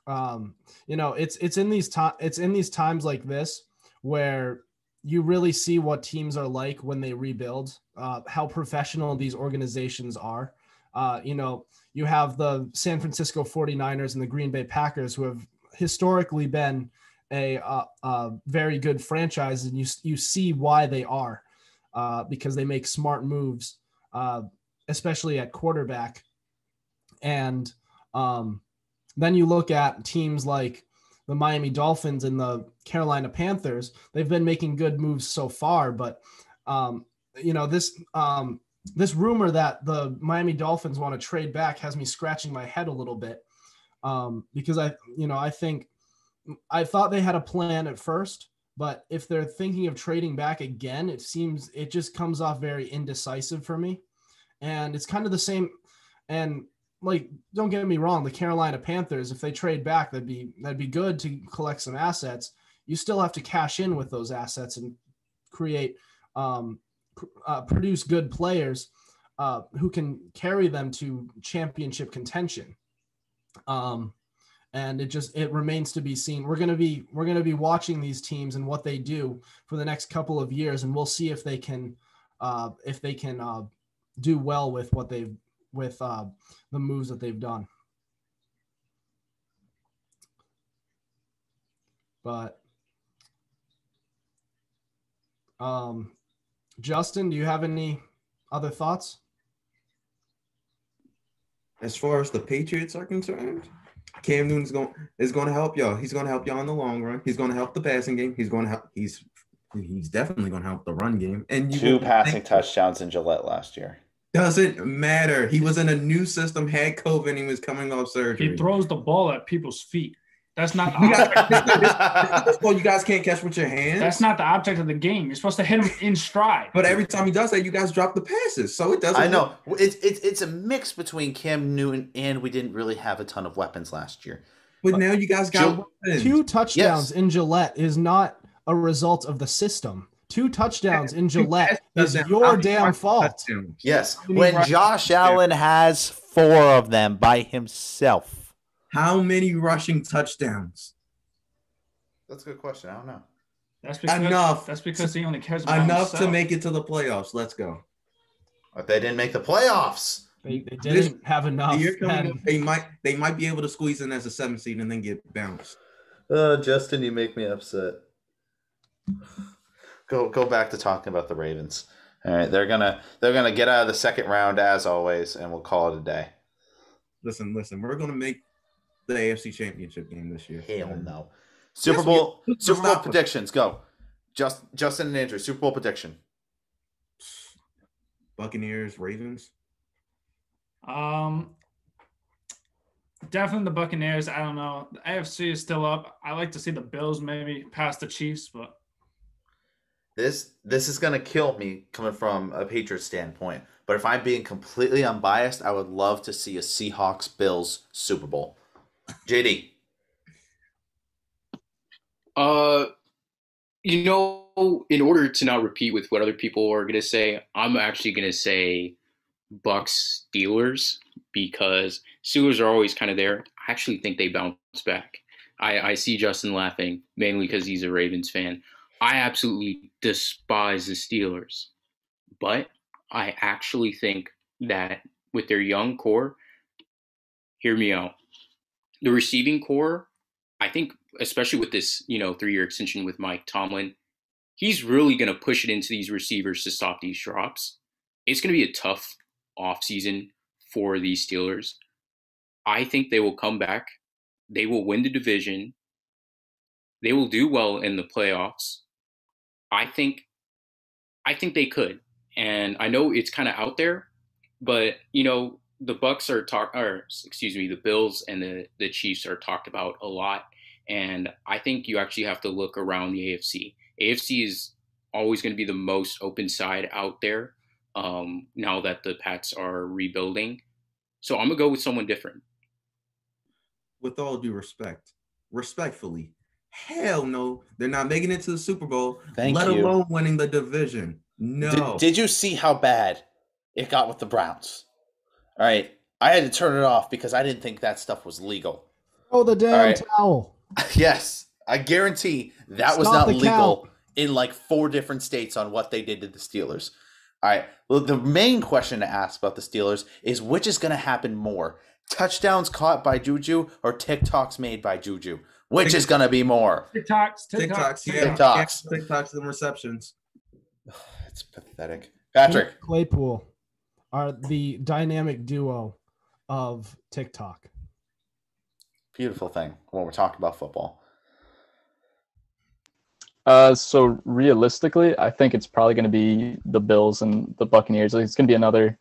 [0.06, 0.54] um
[0.86, 3.64] you know it's it's in these time it's in these times like this
[4.02, 4.60] where
[5.02, 10.16] you really see what teams are like when they rebuild uh, how professional these organizations
[10.16, 10.52] are.
[10.94, 15.24] Uh, you know you have the san francisco 49ers and the green bay packers who
[15.24, 16.90] have historically been
[17.32, 21.42] a, uh, a very good franchise and you, you see why they are
[21.92, 23.78] uh, because they make smart moves
[24.16, 24.42] uh,
[24.88, 26.22] especially at quarterback.
[27.22, 27.72] And
[28.16, 28.62] um,
[29.16, 30.84] then you look at teams like
[31.28, 33.92] the Miami Dolphins and the Carolina Panthers.
[34.12, 36.22] They've been making good moves so far, but
[36.66, 37.04] um,
[37.36, 38.60] you know this um,
[38.94, 42.88] this rumor that the Miami Dolphins want to trade back has me scratching my head
[42.88, 43.44] a little bit
[44.02, 45.88] um, because I you know I think
[46.70, 48.48] I thought they had a plan at first,
[48.78, 52.88] but if they're thinking of trading back again, it seems it just comes off very
[52.88, 54.00] indecisive for me,
[54.62, 55.68] and it's kind of the same
[56.28, 56.64] and
[57.06, 60.76] like don't get me wrong the carolina panthers if they trade back that'd be that'd
[60.76, 62.52] be good to collect some assets.
[62.86, 64.92] You still have to cash in with those assets and
[65.50, 65.96] create
[66.34, 66.80] um,
[67.46, 68.90] uh, produce good players
[69.38, 72.76] uh, who can carry them to championship contention.
[73.66, 74.12] Um,
[74.72, 76.44] and it just it remains to be seen.
[76.44, 79.76] We're going to be we're to be watching these teams and what they do for
[79.76, 81.96] the next couple of years and we'll see if they can
[82.40, 83.62] uh, if they can uh,
[84.20, 85.34] do well with what they've
[85.76, 86.24] with uh,
[86.72, 87.66] the moves that they've done.
[92.24, 92.58] But
[95.60, 96.12] um,
[96.80, 98.00] Justin, do you have any
[98.50, 99.18] other thoughts?
[101.82, 103.68] As far as the Patriots are concerned,
[104.22, 105.94] Cam Newton is going is going to help y'all.
[105.94, 107.20] He's going to help y'all in the long run.
[107.24, 108.34] He's going to help the passing game.
[108.34, 108.88] He's going to help.
[108.94, 109.24] He's
[109.74, 111.44] he's definitely going to help the run game.
[111.48, 114.00] And you Two passing touchdowns in Gillette last year.
[114.36, 115.46] Doesn't matter.
[115.48, 118.50] He was in a new system, had COVID, and he was coming off surgery.
[118.50, 120.16] He throws the ball at people's feet.
[120.56, 122.46] That's not the You guys, object.
[122.46, 124.00] this ball, you guys can't catch with your hands.
[124.00, 125.26] That's not the object of the game.
[125.26, 126.70] You're supposed to hit him in stride.
[126.72, 129.20] But every time he does that, you guys drop the passes, so it doesn't.
[129.20, 133.20] I know it's it's it's a mix between Cam Newton and we didn't really have
[133.20, 134.44] a ton of weapons last year.
[134.82, 136.22] But now you guys got Joe- weapons.
[136.22, 137.10] Two touchdowns Yes.
[137.10, 140.08] in Gillette is not a result of the system.
[140.28, 143.44] Two touchdowns in Gillette is your damn fault.
[143.80, 145.10] Yes, when Josh?
[145.10, 148.54] Allen has four of them by himself.
[148.92, 150.94] How many rushing touchdowns?
[152.28, 152.90] That's a good question.
[152.90, 153.22] I don't know.
[153.82, 154.66] That's because Enough.
[154.66, 157.34] That's because he only cares about Enough to make it to the playoffs.
[157.34, 157.84] Let's go.
[158.74, 160.24] But they didn't make the playoffs.
[160.42, 161.78] They, they didn't have enough.
[161.80, 164.80] year up, they might they might be able to squeeze in as a seven seed
[164.80, 165.76] and then get bounced.
[166.30, 167.94] Uh, Justin, you make me upset.
[170.08, 171.86] Go go back to talking about the Ravens.
[172.24, 175.50] All right, they're gonna they're gonna get out of the second round as always, and
[175.50, 176.28] we'll call it a day.
[177.24, 178.42] Listen, listen, we're gonna make
[179.06, 180.60] the AFC Championship game this year.
[180.60, 181.28] Hell no.
[181.74, 183.50] Super Yes, Bowl we- Super Bowl predictions.
[183.50, 183.80] Go.
[184.34, 185.38] Just Justin and Andrew.
[185.38, 186.16] Super Bowl prediction.
[188.36, 189.50] Buccaneers, Ravens.
[190.86, 191.56] Um,
[193.30, 194.28] definitely the Buccaneers.
[194.28, 194.88] I don't know.
[194.92, 196.18] The AFC is still up.
[196.24, 198.75] I like to see the Bills maybe pass the Chiefs, but
[200.16, 203.62] This this is gonna kill me coming from a Patriots standpoint.
[203.84, 208.26] But if I'm being completely unbiased, I would love to see a Seahawks Bills Super
[208.26, 208.56] Bowl.
[209.28, 209.70] JD.
[212.34, 212.86] Uh,
[213.82, 217.76] you know, in order to not repeat with what other people are gonna say, I'm
[217.76, 218.94] actually gonna say
[219.62, 220.98] Bucks Steelers
[221.32, 223.44] because Steelers are always kind of there.
[223.68, 225.18] I actually think they bounce back.
[225.60, 228.62] I, I see Justin laughing mainly because he's a Ravens fan.
[229.00, 231.66] I absolutely despise the Steelers,
[232.40, 232.68] but
[233.12, 234.30] I actually think
[234.60, 236.36] that with their young core,
[237.58, 238.12] hear me out.
[239.02, 240.08] The receiving core,
[240.60, 243.94] I think, especially with this, you know, three-year extension with Mike Tomlin,
[244.54, 247.78] he's really going to push it into these receivers to stop these drops.
[248.24, 249.14] It's going to be a tough
[249.58, 250.30] offseason
[250.72, 251.74] for these Steelers.
[252.64, 253.86] I think they will come back.
[254.48, 255.74] They will win the division.
[257.02, 258.78] They will do well in the playoffs.
[259.70, 260.26] I think
[261.24, 262.00] I think they could.
[262.36, 264.08] And I know it's kind of out there,
[264.60, 268.90] but you know, the Bucks are talk or excuse me, the Bills and the the
[268.90, 270.44] Chiefs are talked about a lot.
[270.88, 273.74] And I think you actually have to look around the AFC.
[274.00, 274.72] AFC is
[275.12, 277.54] always going to be the most open side out there
[277.96, 280.60] um, now that the Pats are rebuilding.
[281.20, 282.42] So I'm gonna go with someone different.
[284.00, 285.12] With all due respect,
[285.50, 286.30] respectfully,
[286.86, 289.20] hell no, they're not making it to the Super Bowl.
[289.34, 289.86] Thank let you.
[289.86, 291.20] alone winning the division.
[291.38, 291.70] No.
[291.70, 293.22] Did, did you see how bad
[293.74, 294.84] it got with the Browns?
[295.58, 295.90] All right.
[296.20, 298.86] I had to turn it off because I didn't think that stuff was legal.
[299.30, 300.02] Oh, the damn right.
[300.16, 300.56] towel.
[300.94, 301.46] yes.
[301.68, 303.90] I guarantee that was not legal count.
[304.14, 306.90] in like four different states on what they did to the Steelers.
[307.42, 307.66] All right.
[307.88, 311.34] Well, the main question to ask about the Steelers is which is going to happen
[311.34, 311.80] more?
[312.08, 315.40] Touchdowns caught by Juju or TikToks made by Juju?
[315.68, 316.88] Which is going to be more?
[316.94, 318.84] TikToks, TikToks, TikToks, yeah, TikToks.
[318.84, 320.14] yeah, TikToks and receptions.
[321.28, 322.12] It's pathetic.
[322.32, 322.80] Patrick.
[322.80, 323.44] Claypool
[324.10, 325.96] are the dynamic duo
[326.48, 327.66] of TikTok.
[329.12, 331.02] Beautiful thing when we're talking about football.
[333.44, 338.14] Uh, so realistically, I think it's probably going to be the Bills and the Buccaneers.
[338.14, 338.98] Like, it's going to be another,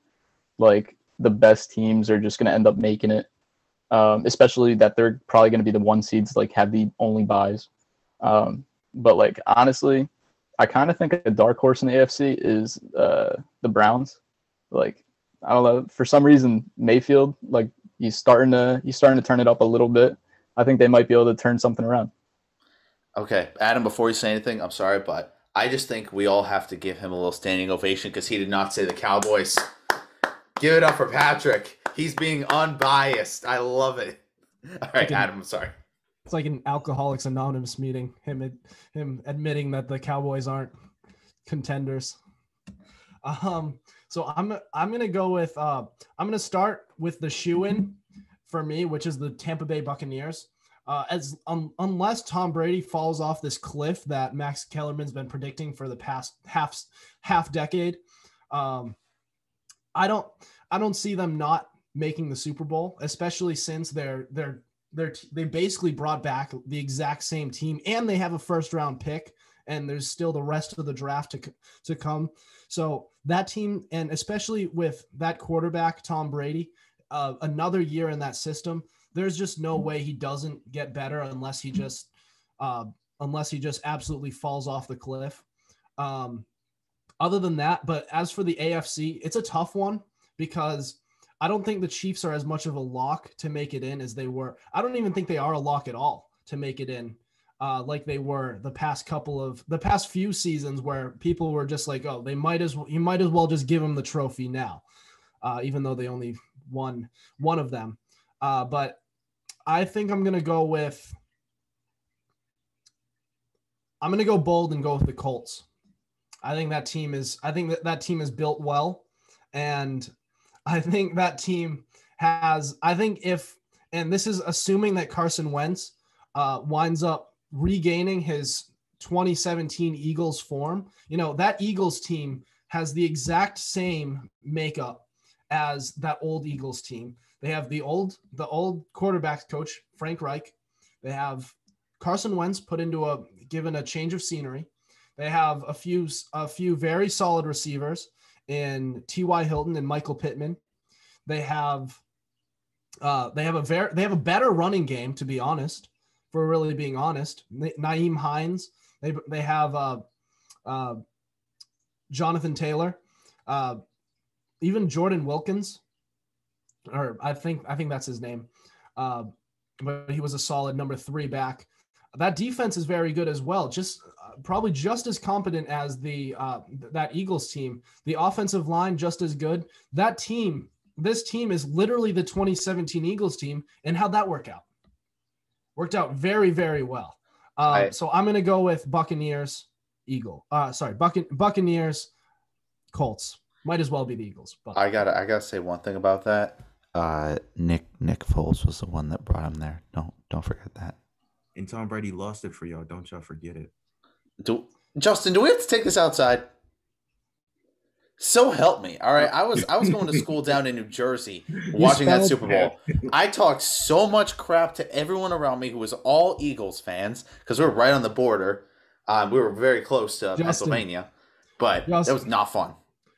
[0.59, 3.27] like the best teams are just going to end up making it.
[3.91, 7.23] Um, especially that they're probably going to be the one seeds, like have the only
[7.23, 7.69] buys.
[8.19, 10.09] Um, but like honestly,
[10.57, 14.19] I kind of think a dark horse in the AFC is uh, the Browns.
[14.71, 15.03] Like
[15.43, 17.69] I don't know, for some reason Mayfield, like
[17.99, 20.17] he's starting to he's starting to turn it up a little bit.
[20.57, 22.11] I think they might be able to turn something around.
[23.17, 26.67] Okay, Adam, before you say anything, I'm sorry, but I just think we all have
[26.67, 29.57] to give him a little standing ovation because he did not say the Cowboys.
[30.59, 31.79] Give it up for Patrick.
[31.95, 33.45] He's being unbiased.
[33.45, 34.21] I love it.
[34.81, 35.11] All right.
[35.11, 35.69] Adam, I'm sorry.
[36.23, 38.13] It's like an Alcoholics Anonymous meeting.
[38.23, 38.57] Him ad-
[38.93, 40.71] him admitting that the Cowboys aren't
[41.45, 42.15] contenders.
[43.23, 45.85] Um, so I'm I'm gonna go with uh
[46.17, 47.95] I'm gonna start with the shoe in
[48.47, 50.47] for me, which is the Tampa Bay Buccaneers.
[50.87, 55.73] Uh, as um, unless Tom Brady falls off this cliff that Max Kellerman's been predicting
[55.73, 56.79] for the past half
[57.21, 57.97] half decade,
[58.51, 58.95] um,
[59.95, 60.27] I don't
[60.69, 64.61] I don't see them not making the Super Bowl, especially since they're they're
[64.93, 68.99] they're they basically brought back the exact same team and they have a first round
[68.99, 69.33] pick
[69.67, 71.53] and there's still the rest of the draft to
[71.85, 72.29] to come.
[72.67, 76.71] So that team and especially with that quarterback Tom Brady,
[77.11, 78.83] uh, another year in that system,
[79.13, 82.09] there's just no way he doesn't get better unless he just
[82.59, 82.85] uh,
[83.21, 85.43] unless he just absolutely falls off the cliff.
[85.97, 86.45] Um,
[87.19, 90.01] other than that, but as for the AFC, it's a tough one
[90.37, 90.99] because
[91.39, 94.01] I don't think the Chiefs are as much of a lock to make it in
[94.01, 94.57] as they were.
[94.73, 97.15] I don't even think they are a lock at all to make it in,
[97.59, 101.65] uh, like they were the past couple of the past few seasons where people were
[101.65, 104.01] just like, oh, they might as well you might as well just give them the
[104.01, 104.83] trophy now,
[105.41, 106.35] uh, even though they only
[106.69, 107.09] won
[107.39, 107.97] one of them.
[108.41, 108.99] Uh, but
[109.65, 111.13] I think I'm gonna go with
[114.01, 115.63] I'm gonna go bold and go with the Colts.
[116.45, 119.03] I think that team is I think that that team is built well,
[119.53, 120.09] and
[120.65, 121.83] I think that team
[122.17, 123.55] has I think if
[123.91, 125.93] and this is assuming that Carson Wentz
[126.35, 128.65] uh, winds up regaining his
[128.99, 130.85] 2017 Eagles form.
[131.07, 135.07] You know that Eagles team has the exact same makeup
[135.49, 137.15] as that old Eagles team.
[137.41, 140.53] They have the old the old quarterbacks coach Frank Reich.
[141.01, 141.51] They have
[141.99, 144.67] Carson Wentz put into a given a change of scenery.
[145.17, 148.09] They have a few a few very solid receivers
[148.47, 149.43] in T.Y.
[149.43, 150.57] Hilton and Michael Pittman.
[151.25, 151.97] They have
[153.01, 155.89] uh, they have a very they have a better running game to be honest.
[156.31, 158.69] For really being honest, Nyheim Hines.
[159.01, 159.99] They they have uh,
[160.65, 160.95] uh,
[162.11, 162.97] Jonathan Taylor,
[163.47, 163.75] uh,
[164.59, 165.79] even Jordan Wilkins,
[166.91, 168.47] or I think I think that's his name.
[168.97, 169.23] Uh,
[169.79, 171.67] but he was a solid number three back.
[172.17, 173.69] That defense is very good as well.
[173.69, 174.01] Just
[174.43, 176.59] probably just as competent as the uh,
[176.91, 177.81] that Eagles team.
[178.05, 179.65] The offensive line just as good.
[179.93, 183.63] That team, this team is literally the 2017 Eagles team.
[183.83, 184.63] And how'd that work out?
[185.75, 187.17] Worked out very very well.
[187.57, 189.67] Uh, I, so I'm gonna go with Buccaneers,
[190.07, 190.45] Eagle.
[190.51, 192.11] Uh, sorry, Buc- Buccaneers,
[192.91, 193.39] Colts.
[193.63, 194.57] Might as well be the Eagles.
[194.63, 196.59] But I gotta I gotta say one thing about that.
[196.93, 199.81] Uh, Nick Nick Foles was the one that brought him there.
[199.93, 200.97] Don't don't forget that.
[201.55, 202.83] And Tom Brady lost it for y'all.
[202.83, 203.71] Don't y'all forget it.
[204.41, 204.65] Do
[204.97, 206.43] Justin, do we have to take this outside?
[208.17, 208.97] So help me.
[208.99, 209.29] All right.
[209.31, 212.79] I was I was going to school down in New Jersey watching that Super Bowl.
[213.11, 217.59] I talked so much crap to everyone around me who was all Eagles fans because
[217.59, 218.65] we were right on the border.
[219.07, 221.09] Um, we were very close to Justin, Pennsylvania,
[221.59, 222.73] but Justin, that was not fun.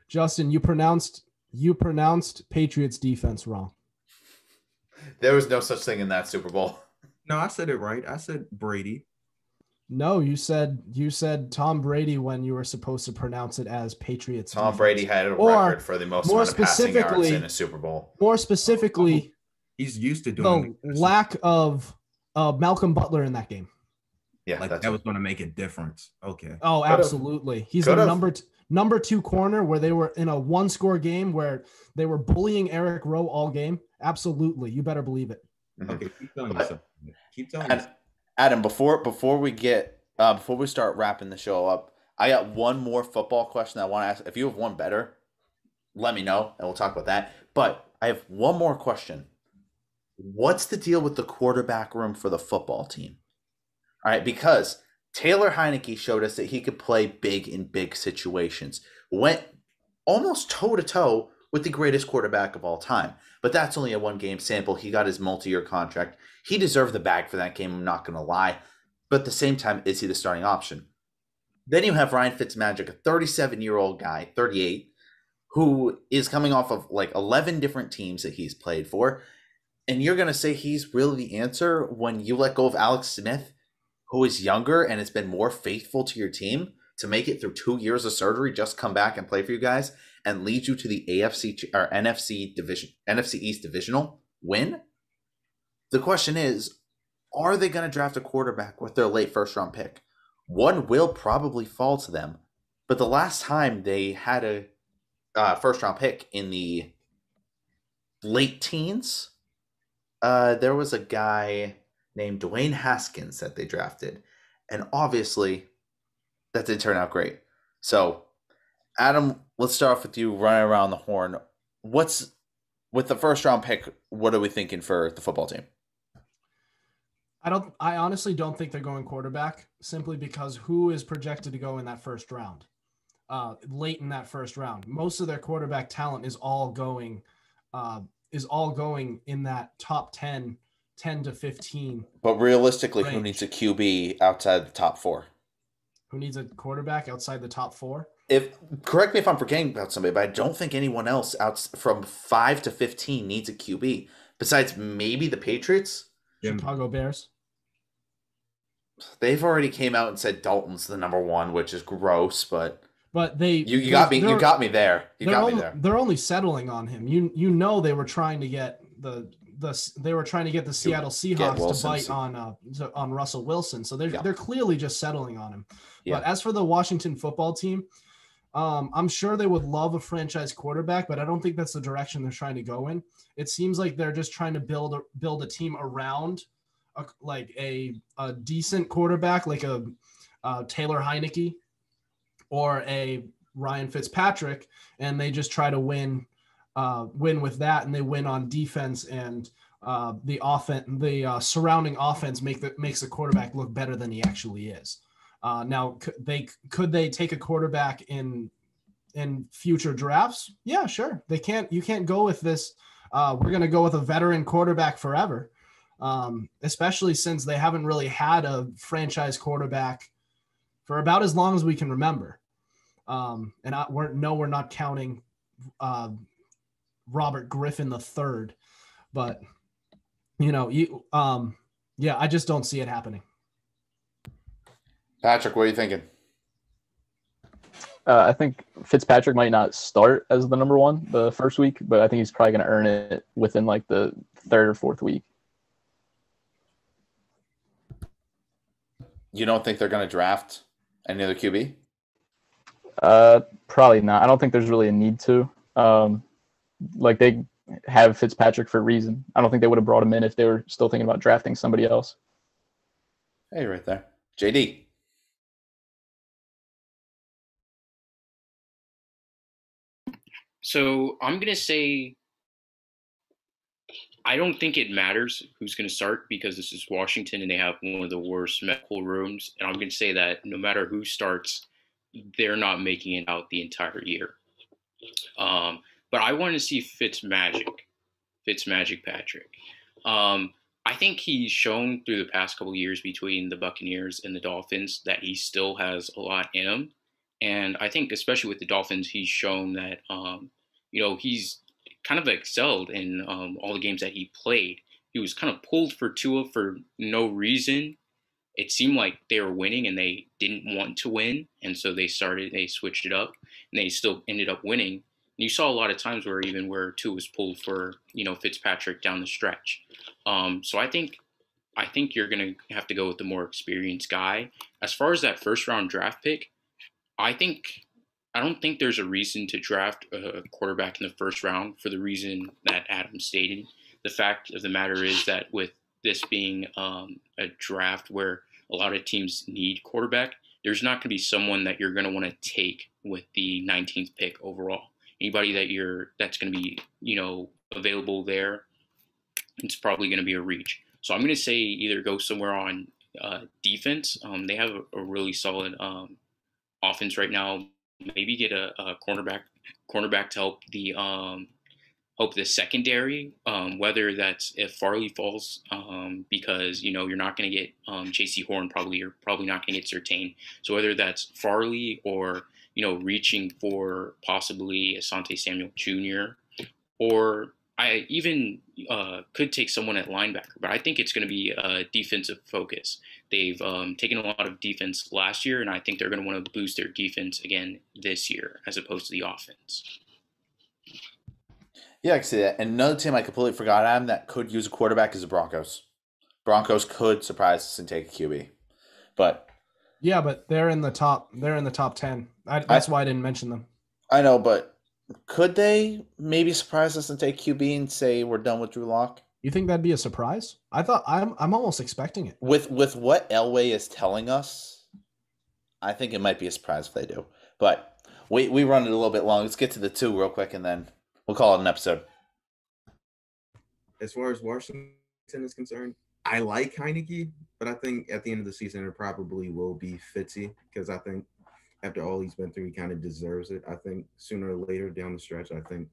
[0.09, 3.72] Justin, you pronounced you pronounced Patriots defense wrong.
[5.20, 6.80] There was no such thing in that Super Bowl.
[7.30, 8.03] No, I said it right.
[8.07, 9.05] I said Brady.
[9.90, 13.96] No, you said you said Tom Brady when you were supposed to pronounce it as
[13.96, 14.52] Patriots.
[14.52, 14.78] Tom defense.
[14.78, 17.50] Brady had a or record for the most more amount of passing yards in a
[17.50, 18.14] Super Bowl.
[18.20, 19.34] More specifically,
[19.78, 21.96] he's used to doing the lack of
[22.36, 23.70] uh, Malcolm Butler in that game.
[24.46, 26.12] Yeah, like that was going to make a difference.
[26.24, 26.56] Okay.
[26.62, 27.68] Oh, absolutely.
[27.70, 31.34] He's the number t- number two corner where they were in a one score game
[31.34, 31.64] where
[31.96, 33.80] they were bullying Eric Rowe all game.
[34.02, 35.44] Absolutely, you better believe it.
[35.82, 35.92] Mm-hmm.
[35.92, 36.80] Okay, keep telling yourself.
[37.34, 37.88] Keep telling Adam,
[38.38, 42.48] Adam, before before we get uh, before we start wrapping the show up, I got
[42.48, 44.28] one more football question I want to ask.
[44.28, 45.18] If you have one better,
[45.96, 47.34] let me know and we'll talk about that.
[47.54, 49.28] But I have one more question.
[50.18, 53.18] What's the deal with the quarterback room for the football team?
[54.04, 54.82] All right, because
[55.14, 58.82] Taylor Heinicke showed us that he could play big in big situations.
[59.12, 59.44] Went
[60.06, 63.14] almost toe to toe with the greatest quarterback of all time.
[63.41, 64.76] But that's only a one game sample.
[64.76, 66.18] He got his multi year contract.
[66.45, 68.58] He deserved the bag for that game, I'm not going to lie.
[69.10, 70.88] But at the same time, is he the starting option?
[71.66, 74.91] Then you have Ryan Fitzmagic, a 37 year old guy, 38,
[75.52, 79.22] who is coming off of like 11 different teams that he's played for.
[79.88, 83.08] And you're going to say he's really the answer when you let go of Alex
[83.08, 83.54] Smith,
[84.10, 87.54] who is younger and has been more faithful to your team to make it through
[87.54, 89.93] two years of surgery, just come back and play for you guys
[90.28, 94.82] and lead you to the AFC or NFC division, NFC East divisional win.
[95.91, 96.80] The question is,
[97.34, 100.01] are they going to draft a quarterback with their late first round pick?
[100.45, 102.39] One will probably fall to them,
[102.89, 104.65] but the last time they had a
[105.34, 106.91] uh, first round pick in the
[108.21, 109.30] late teens,
[110.21, 111.78] uh, there was a guy
[112.17, 114.23] named Dwayne Haskins that they drafted,
[114.69, 115.67] and obviously
[116.53, 117.39] that didn't turn out great.
[117.80, 118.26] So
[118.98, 121.38] Adam, let's start off with you running around the horn.
[121.82, 122.32] What's
[122.91, 123.93] with the first round pick?
[124.10, 125.64] What are we thinking for the football team?
[127.43, 127.74] I don't.
[127.80, 131.86] I honestly don't think they're going quarterback simply because who is projected to go in
[131.86, 132.66] that first round,
[133.30, 134.88] uh, late in that first round.
[134.88, 137.22] Most of their quarterback talent is all going,
[137.74, 140.58] uh, is all going in that top 10,
[140.98, 142.04] 10 to fifteen.
[142.24, 143.16] But realistically, range.
[143.16, 145.26] who needs a QB outside the top four?
[146.10, 148.10] Who needs a quarterback outside the top four?
[148.30, 148.49] If
[148.84, 152.03] correct me if I'm forgetting about somebody, but I don't think anyone else out from
[152.03, 154.07] five to fifteen needs a QB
[154.39, 156.09] besides maybe the Patriots.
[156.43, 157.30] Chicago Bears.
[159.19, 163.38] They've already came out and said Dalton's the number one, which is gross, but But
[163.38, 165.05] they you, you got me you got me there.
[165.19, 165.73] You they're got only, me there.
[165.75, 167.07] They're only settling on him.
[167.07, 170.65] You you know they were trying to get the the they were trying to get
[170.65, 173.84] the Seattle Seahawks to bite on uh to- on Russell Wilson.
[173.84, 174.21] So they're Yeah.
[174.21, 175.65] they're clearly just settling on him.
[176.03, 176.15] Yeah.
[176.15, 177.84] But as for the Washington football team,
[178.58, 181.80] um, I'm sure they would love a franchise quarterback, but I don't think that's the
[181.80, 183.03] direction they're trying to go in.
[183.36, 186.41] It seems like they're just trying to build a, build a team around
[186.95, 189.86] a, like a, a decent quarterback, like a
[190.43, 191.53] uh, Taylor Heinicke
[192.49, 196.26] or a Ryan Fitzpatrick, and they just try to win
[196.76, 199.51] uh, win with that, and they win on defense and
[199.84, 204.12] uh, the offense, the uh, surrounding offense make the makes the quarterback look better than
[204.12, 204.97] he actually is.
[205.44, 208.50] Uh, now, could they could they take a quarterback in
[209.14, 210.54] in future drafts?
[210.64, 211.24] Yeah, sure.
[211.28, 211.72] They can't.
[211.72, 212.74] You can't go with this.
[213.12, 215.50] Uh, we're going to go with a veteran quarterback forever,
[216.02, 220.10] um, especially since they haven't really had a franchise quarterback
[220.84, 222.40] for about as long as we can remember.
[223.08, 225.22] Um, and I, we're no, we're not counting
[225.80, 226.10] uh,
[227.12, 228.54] Robert Griffin the third,
[229.14, 229.42] but
[230.40, 231.56] you know, you um,
[231.98, 233.24] yeah, I just don't see it happening.
[235.22, 236.01] Patrick, what are you thinking?
[238.07, 241.99] Uh, I think Fitzpatrick might not start as the number one the first week, but
[241.99, 244.13] I think he's probably going to earn it within like the
[244.47, 245.24] third or fourth week.
[249.34, 250.63] You don't think they're going to draft
[251.09, 251.74] any other QB?
[253.03, 254.24] Uh, probably not.
[254.24, 255.49] I don't think there's really a need to.
[255.76, 256.24] Um,
[256.95, 257.43] like they
[257.88, 259.26] have Fitzpatrick for a reason.
[259.36, 261.20] I don't think they would have brought him in if they were still thinking about
[261.20, 262.15] drafting somebody else.
[263.53, 264.05] Hey, right there,
[264.39, 264.87] JD.
[270.68, 272.13] So I'm gonna say
[274.26, 277.76] I don't think it matters who's gonna start because this is Washington and they have
[277.82, 279.53] one of the worst medical rooms.
[279.57, 281.68] And I'm gonna say that no matter who starts,
[282.38, 284.34] they're not making it out the entire year.
[285.39, 285.80] Um,
[286.11, 287.70] but I want to see Fitz magic,
[288.43, 289.49] Fitz magic Patrick.
[290.03, 290.53] Um,
[290.86, 294.99] I think he's shown through the past couple years between the Buccaneers and the Dolphins
[295.05, 296.89] that he still has a lot in him.
[297.41, 300.51] And I think, especially with the Dolphins, he's shown that, um,
[300.92, 301.60] you know, he's
[302.04, 304.80] kind of excelled in um, all the games that he played.
[305.14, 307.98] He was kind of pulled for Tua for no reason.
[308.56, 311.48] It seemed like they were winning and they didn't want to win.
[311.62, 313.34] And so they started, they switched it up
[313.72, 314.94] and they still ended up winning.
[314.94, 318.24] And you saw a lot of times where even where Tua was pulled for, you
[318.24, 319.84] know, Fitzpatrick down the stretch.
[320.26, 321.18] Um, so I think
[321.76, 324.50] I think you're gonna have to go with the more experienced guy.
[324.82, 326.50] As far as that first round draft pick,
[327.20, 327.82] I think
[328.38, 331.90] I don't think there's a reason to draft a quarterback in the first round for
[331.90, 333.66] the reason that Adam stated.
[334.04, 335.72] The fact of the matter is that with
[336.04, 341.02] this being um, a draft where a lot of teams need quarterback, there's not going
[341.02, 344.92] to be someone that you're going to want to take with the 19th pick overall.
[345.20, 348.66] Anybody that you're that's going to be you know available there,
[349.64, 350.84] it's probably going to be a reach.
[351.02, 352.88] So I'm going to say either go somewhere on
[353.20, 354.16] uh, defense.
[354.24, 356.18] Um, they have a, a really solid um,
[356.84, 357.66] offense right now.
[358.00, 359.41] Maybe get a, a cornerback
[359.91, 361.48] cornerback to help the um,
[362.18, 363.32] help the secondary.
[363.45, 367.74] Um, whether that's if Farley falls, um, because you know you're not going to get
[367.88, 368.70] um, Jaycee Horn.
[368.70, 370.36] Probably you're probably not going to get Surtain.
[370.62, 372.43] So whether that's Farley or
[372.76, 376.36] you know reaching for possibly Asante Samuel Jr.
[377.00, 378.59] or I even
[378.89, 382.39] uh, could take someone at linebacker, but I think it's going to be a defensive
[382.49, 382.99] focus.
[383.29, 386.28] They've um, taken a lot of defense last year, and I think they're going to
[386.28, 389.83] want to boost their defense again this year as opposed to the offense.
[392.01, 392.55] Yeah, I can see that.
[392.59, 395.83] And another team I completely forgot on that could use a quarterback is the Broncos.
[396.45, 398.49] Broncos could surprise us and take a QB,
[399.17, 399.49] but
[399.99, 401.29] Yeah, but they're in the top.
[401.33, 402.29] They're in the top ten.
[402.47, 403.66] I, that's why I didn't mention them.
[404.09, 404.39] I know.
[404.39, 404.76] But
[405.25, 409.21] could they maybe surprise us and take QB and say we're done with Drew Lock?
[409.42, 410.58] You think that'd be a surprise?
[410.71, 411.36] I thought I'm.
[411.39, 412.38] I'm almost expecting it.
[412.42, 414.86] With with what Elway is telling us,
[415.82, 417.25] I think it might be a surprise if they do.
[417.59, 417.97] But
[418.29, 419.43] we we run it a little bit long.
[419.43, 420.89] Let's get to the two real quick, and then
[421.28, 422.01] we'll call it an episode.
[424.01, 424.92] As far as Washington
[425.34, 428.97] is concerned, I like Heinicke, but I think at the end of the season it
[428.97, 431.25] probably will be Fitzy because I think
[431.83, 433.63] after all he's been through, he kind of deserves it.
[433.70, 435.87] I think sooner or later down the stretch, I think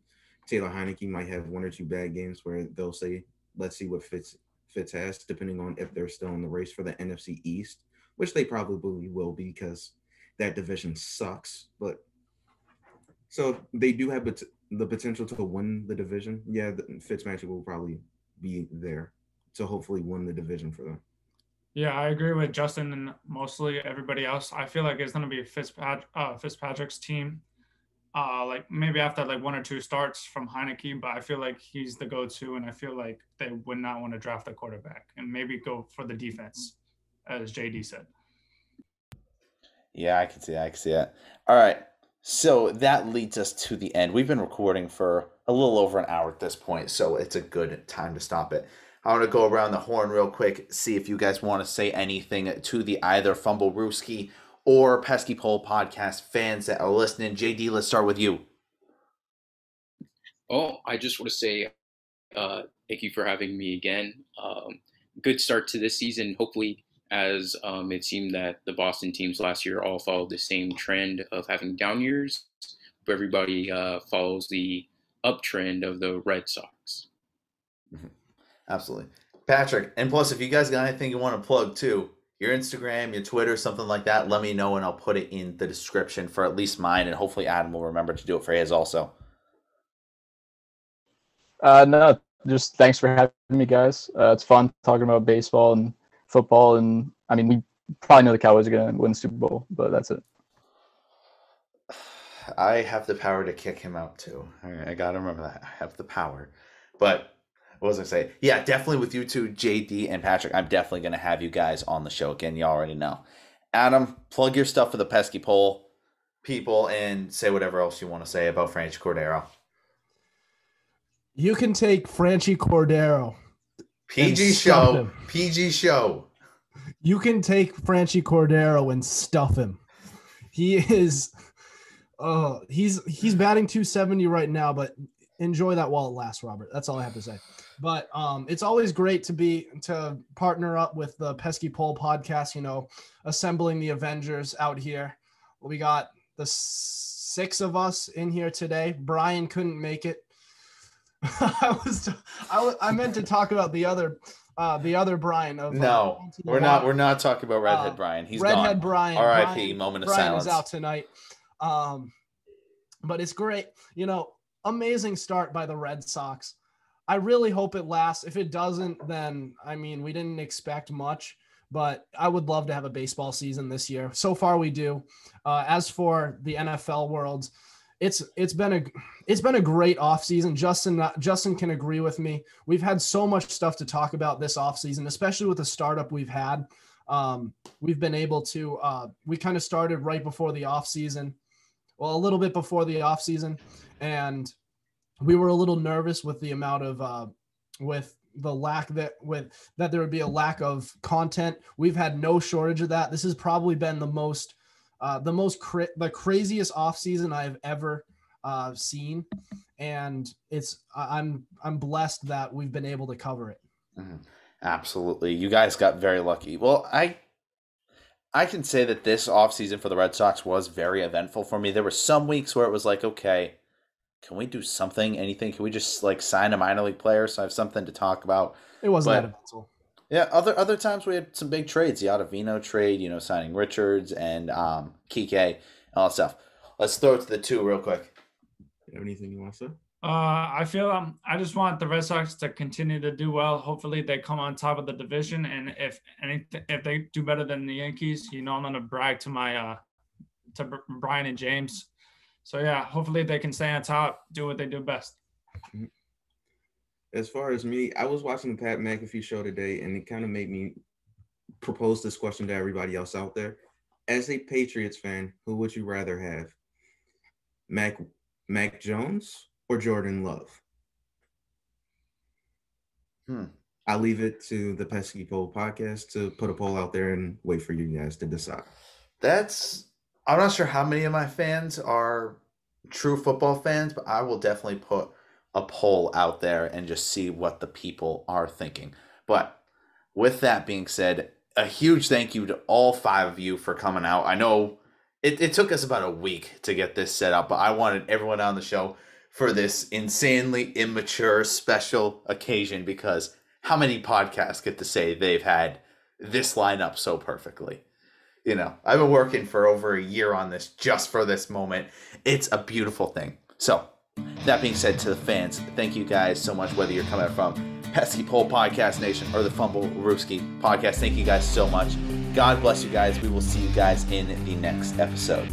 [0.46, 3.24] Taylor Heinicke might have one or two bad games where they'll say,
[3.56, 4.38] "Let's see what Fitz
[4.72, 7.84] Fitz has," depending on if they're still in the race for the NFC East,
[8.16, 9.92] which they probably will be because
[10.38, 11.68] that division sucks.
[11.78, 12.04] But
[13.28, 14.24] so they do have
[14.70, 16.42] the potential to win the division.
[16.46, 18.00] Yeah, the, Fitzmagic will probably
[18.40, 19.12] be there
[19.54, 21.00] to hopefully win the division for them.
[21.74, 24.52] Yeah, I agree with Justin and mostly everybody else.
[24.52, 27.42] I feel like it's going to be Fitzpat- uh, Fitzpatrick's team.
[28.16, 31.60] Uh, like maybe after like one or two starts from Heinicke, but I feel like
[31.60, 35.08] he's the go-to, and I feel like they would not want to draft a quarterback
[35.16, 36.76] and maybe go for the defense,
[37.26, 38.06] as JD said.
[39.94, 40.56] Yeah, I can see.
[40.56, 41.16] I can see that.
[41.48, 41.78] All right.
[42.22, 44.12] So that leads us to the end.
[44.12, 47.40] We've been recording for a little over an hour at this point, so it's a
[47.40, 48.68] good time to stop it.
[49.04, 51.70] I want to go around the horn real quick, see if you guys want to
[51.70, 54.30] say anything to the either Fumblerooski
[54.64, 57.36] or Pesky Pole podcast fans that are listening.
[57.36, 58.40] JD, let's start with you.
[60.48, 61.68] Oh, I just want to say
[62.34, 64.14] uh, thank you for having me again.
[64.42, 64.80] Um,
[65.22, 66.34] good start to this season.
[66.38, 70.74] Hopefully, as um, it seemed that the Boston teams last year all followed the same
[70.74, 72.44] trend of having down years,
[73.04, 74.86] but everybody uh, follows the
[75.24, 77.08] uptrend of the Red Sox.
[77.94, 78.06] Mm-hmm.
[78.68, 79.06] Absolutely.
[79.46, 82.10] Patrick, and plus, if you guys got anything you want to plug too,
[82.40, 85.56] your Instagram, your Twitter, something like that, let me know and I'll put it in
[85.56, 88.52] the description for at least mine, and hopefully Adam will remember to do it for
[88.52, 89.12] his also.
[91.62, 94.10] Uh, no, just thanks for having me, guys.
[94.18, 95.92] Uh, it's fun talking about baseball and
[96.26, 97.62] football, and I mean, we
[98.00, 100.22] probably know the Cowboys are going to win the Super Bowl, but that's it.
[102.58, 104.46] I have the power to kick him out too.
[104.86, 105.62] I gotta remember that.
[105.62, 106.50] I have the power,
[106.98, 107.33] but
[107.84, 108.30] what was I say?
[108.40, 110.54] Yeah, definitely with you two, JD and Patrick.
[110.54, 112.56] I'm definitely gonna have you guys on the show again.
[112.56, 113.18] You already know.
[113.74, 115.90] Adam, plug your stuff for the Pesky Pole
[116.42, 119.44] people and say whatever else you want to say about Franchy Cordero.
[121.34, 123.34] You can take Franchy Cordero.
[124.08, 125.10] PG show.
[125.28, 126.28] PG show.
[127.02, 129.78] You can take Franchy Cordero and stuff him.
[130.50, 131.32] He is
[132.18, 134.96] uh he's he's batting 270 right now, but
[135.38, 136.70] enjoy that while it lasts, Robert.
[136.72, 137.38] That's all I have to say.
[137.80, 142.54] But um, it's always great to be to partner up with the Pesky Pole podcast.
[142.54, 142.88] You know,
[143.24, 145.16] assembling the Avengers out here.
[145.60, 148.94] We got the six of us in here today.
[148.98, 150.18] Brian couldn't make it.
[151.22, 152.08] I was
[152.50, 154.18] I, I meant to talk about the other
[154.56, 157.96] uh, the other Brian of no, uh, we're not we're not talking about redhead uh,
[157.96, 158.26] Brian.
[158.26, 158.80] He's redhead gone.
[158.80, 159.16] Brian.
[159.16, 159.72] R.I.P.
[159.72, 160.44] Moment of Brian silence.
[160.44, 161.06] is out tonight.
[161.60, 162.12] Um,
[163.02, 163.66] but it's great.
[163.94, 164.28] You know,
[164.64, 166.54] amazing start by the Red Sox.
[167.06, 168.24] I really hope it lasts.
[168.24, 171.36] If it doesn't, then I mean, we didn't expect much,
[171.70, 174.10] but I would love to have a baseball season this year.
[174.12, 175.02] So far, we do.
[175.44, 177.50] Uh, as for the NFL world,
[178.00, 178.82] it's it's been a
[179.26, 180.54] it's been a great offseason.
[180.54, 182.44] Justin Justin can agree with me.
[182.66, 186.28] We've had so much stuff to talk about this offseason, especially with the startup we've
[186.28, 186.66] had.
[187.08, 191.34] Um, we've been able to uh, we kind of started right before the offseason,
[191.98, 193.58] well, a little bit before the offseason,
[194.00, 194.52] and
[195.20, 197.26] we were a little nervous with the amount of uh,
[197.80, 201.56] with the lack that with that there would be a lack of content.
[201.76, 203.10] We've had no shortage of that.
[203.10, 204.54] This has probably been the most
[205.00, 208.04] uh, the most cra- the craziest off season I've ever
[208.42, 209.24] uh, seen,
[209.78, 213.60] and it's I'm I'm blessed that we've been able to cover it.
[213.98, 214.16] Mm-hmm.
[214.62, 216.56] Absolutely, you guys got very lucky.
[216.56, 217.16] Well, I
[218.32, 221.70] I can say that this offseason for the Red Sox was very eventful for me.
[221.70, 223.54] There were some weeks where it was like, okay,
[224.26, 225.52] can we do something, anything?
[225.52, 228.24] Can we just like sign a minor league player so I have something to talk
[228.24, 228.56] about?
[228.82, 229.70] It wasn't but, that eventful.
[230.10, 232.00] Yeah, other other times we had some big trades.
[232.00, 235.56] The Ottavino trade, you know, signing Richards and um Kike and
[235.94, 236.36] all that stuff.
[236.78, 238.14] Let's throw it to the two real quick.
[238.86, 239.66] You have anything you want to say?
[240.02, 243.56] Uh, I feel um, I just want the Red Sox to continue to do well.
[243.56, 247.42] Hopefully, they come on top of the division, and if anything, if they do better
[247.42, 249.76] than the Yankees, you know, I'm gonna brag to my uh,
[250.56, 250.68] to
[251.00, 251.86] Brian and James
[252.44, 255.16] so yeah, hopefully they can stay on top, do what they do best.
[257.14, 260.24] As far as me, I was watching the Pat McAfee show today, and it kind
[260.24, 260.74] of made me
[261.60, 263.56] propose this question to everybody else out there.
[264.08, 266.52] As a Patriots fan, who would you rather have,
[267.68, 267.98] Mac
[268.46, 270.50] Mac Jones or Jordan Love?
[273.26, 273.44] Hmm.
[273.86, 277.38] I'll leave it to the Pesky Pole podcast to put a poll out there and
[277.42, 278.64] wait for you guys to decide.
[279.22, 279.88] That's
[280.26, 282.36] I'm not sure how many of my fans are
[282.90, 285.10] true football fans, but I will definitely put
[285.54, 288.94] a poll out there and just see what the people are thinking.
[289.26, 289.60] But
[290.14, 294.04] with that being said, a huge thank you to all five of you for coming
[294.04, 294.26] out.
[294.26, 294.78] I know
[295.22, 298.08] it, it took us about a week to get this set up, but I wanted
[298.08, 298.96] everyone on the show
[299.30, 305.80] for this insanely immature special occasion because how many podcasts get to say they've had
[306.18, 307.82] this lineup so perfectly?
[308.44, 311.88] You know, I've been working for over a year on this just for this moment.
[312.26, 313.38] It's a beautiful thing.
[313.56, 313.88] So,
[314.44, 317.80] that being said, to the fans, thank you guys so much, whether you're coming from
[317.94, 320.96] Pesky Pole Podcast Nation or the Fumblerooski Podcast.
[320.96, 321.96] Thank you guys so much.
[322.34, 323.18] God bless you guys.
[323.20, 325.48] We will see you guys in the next episode.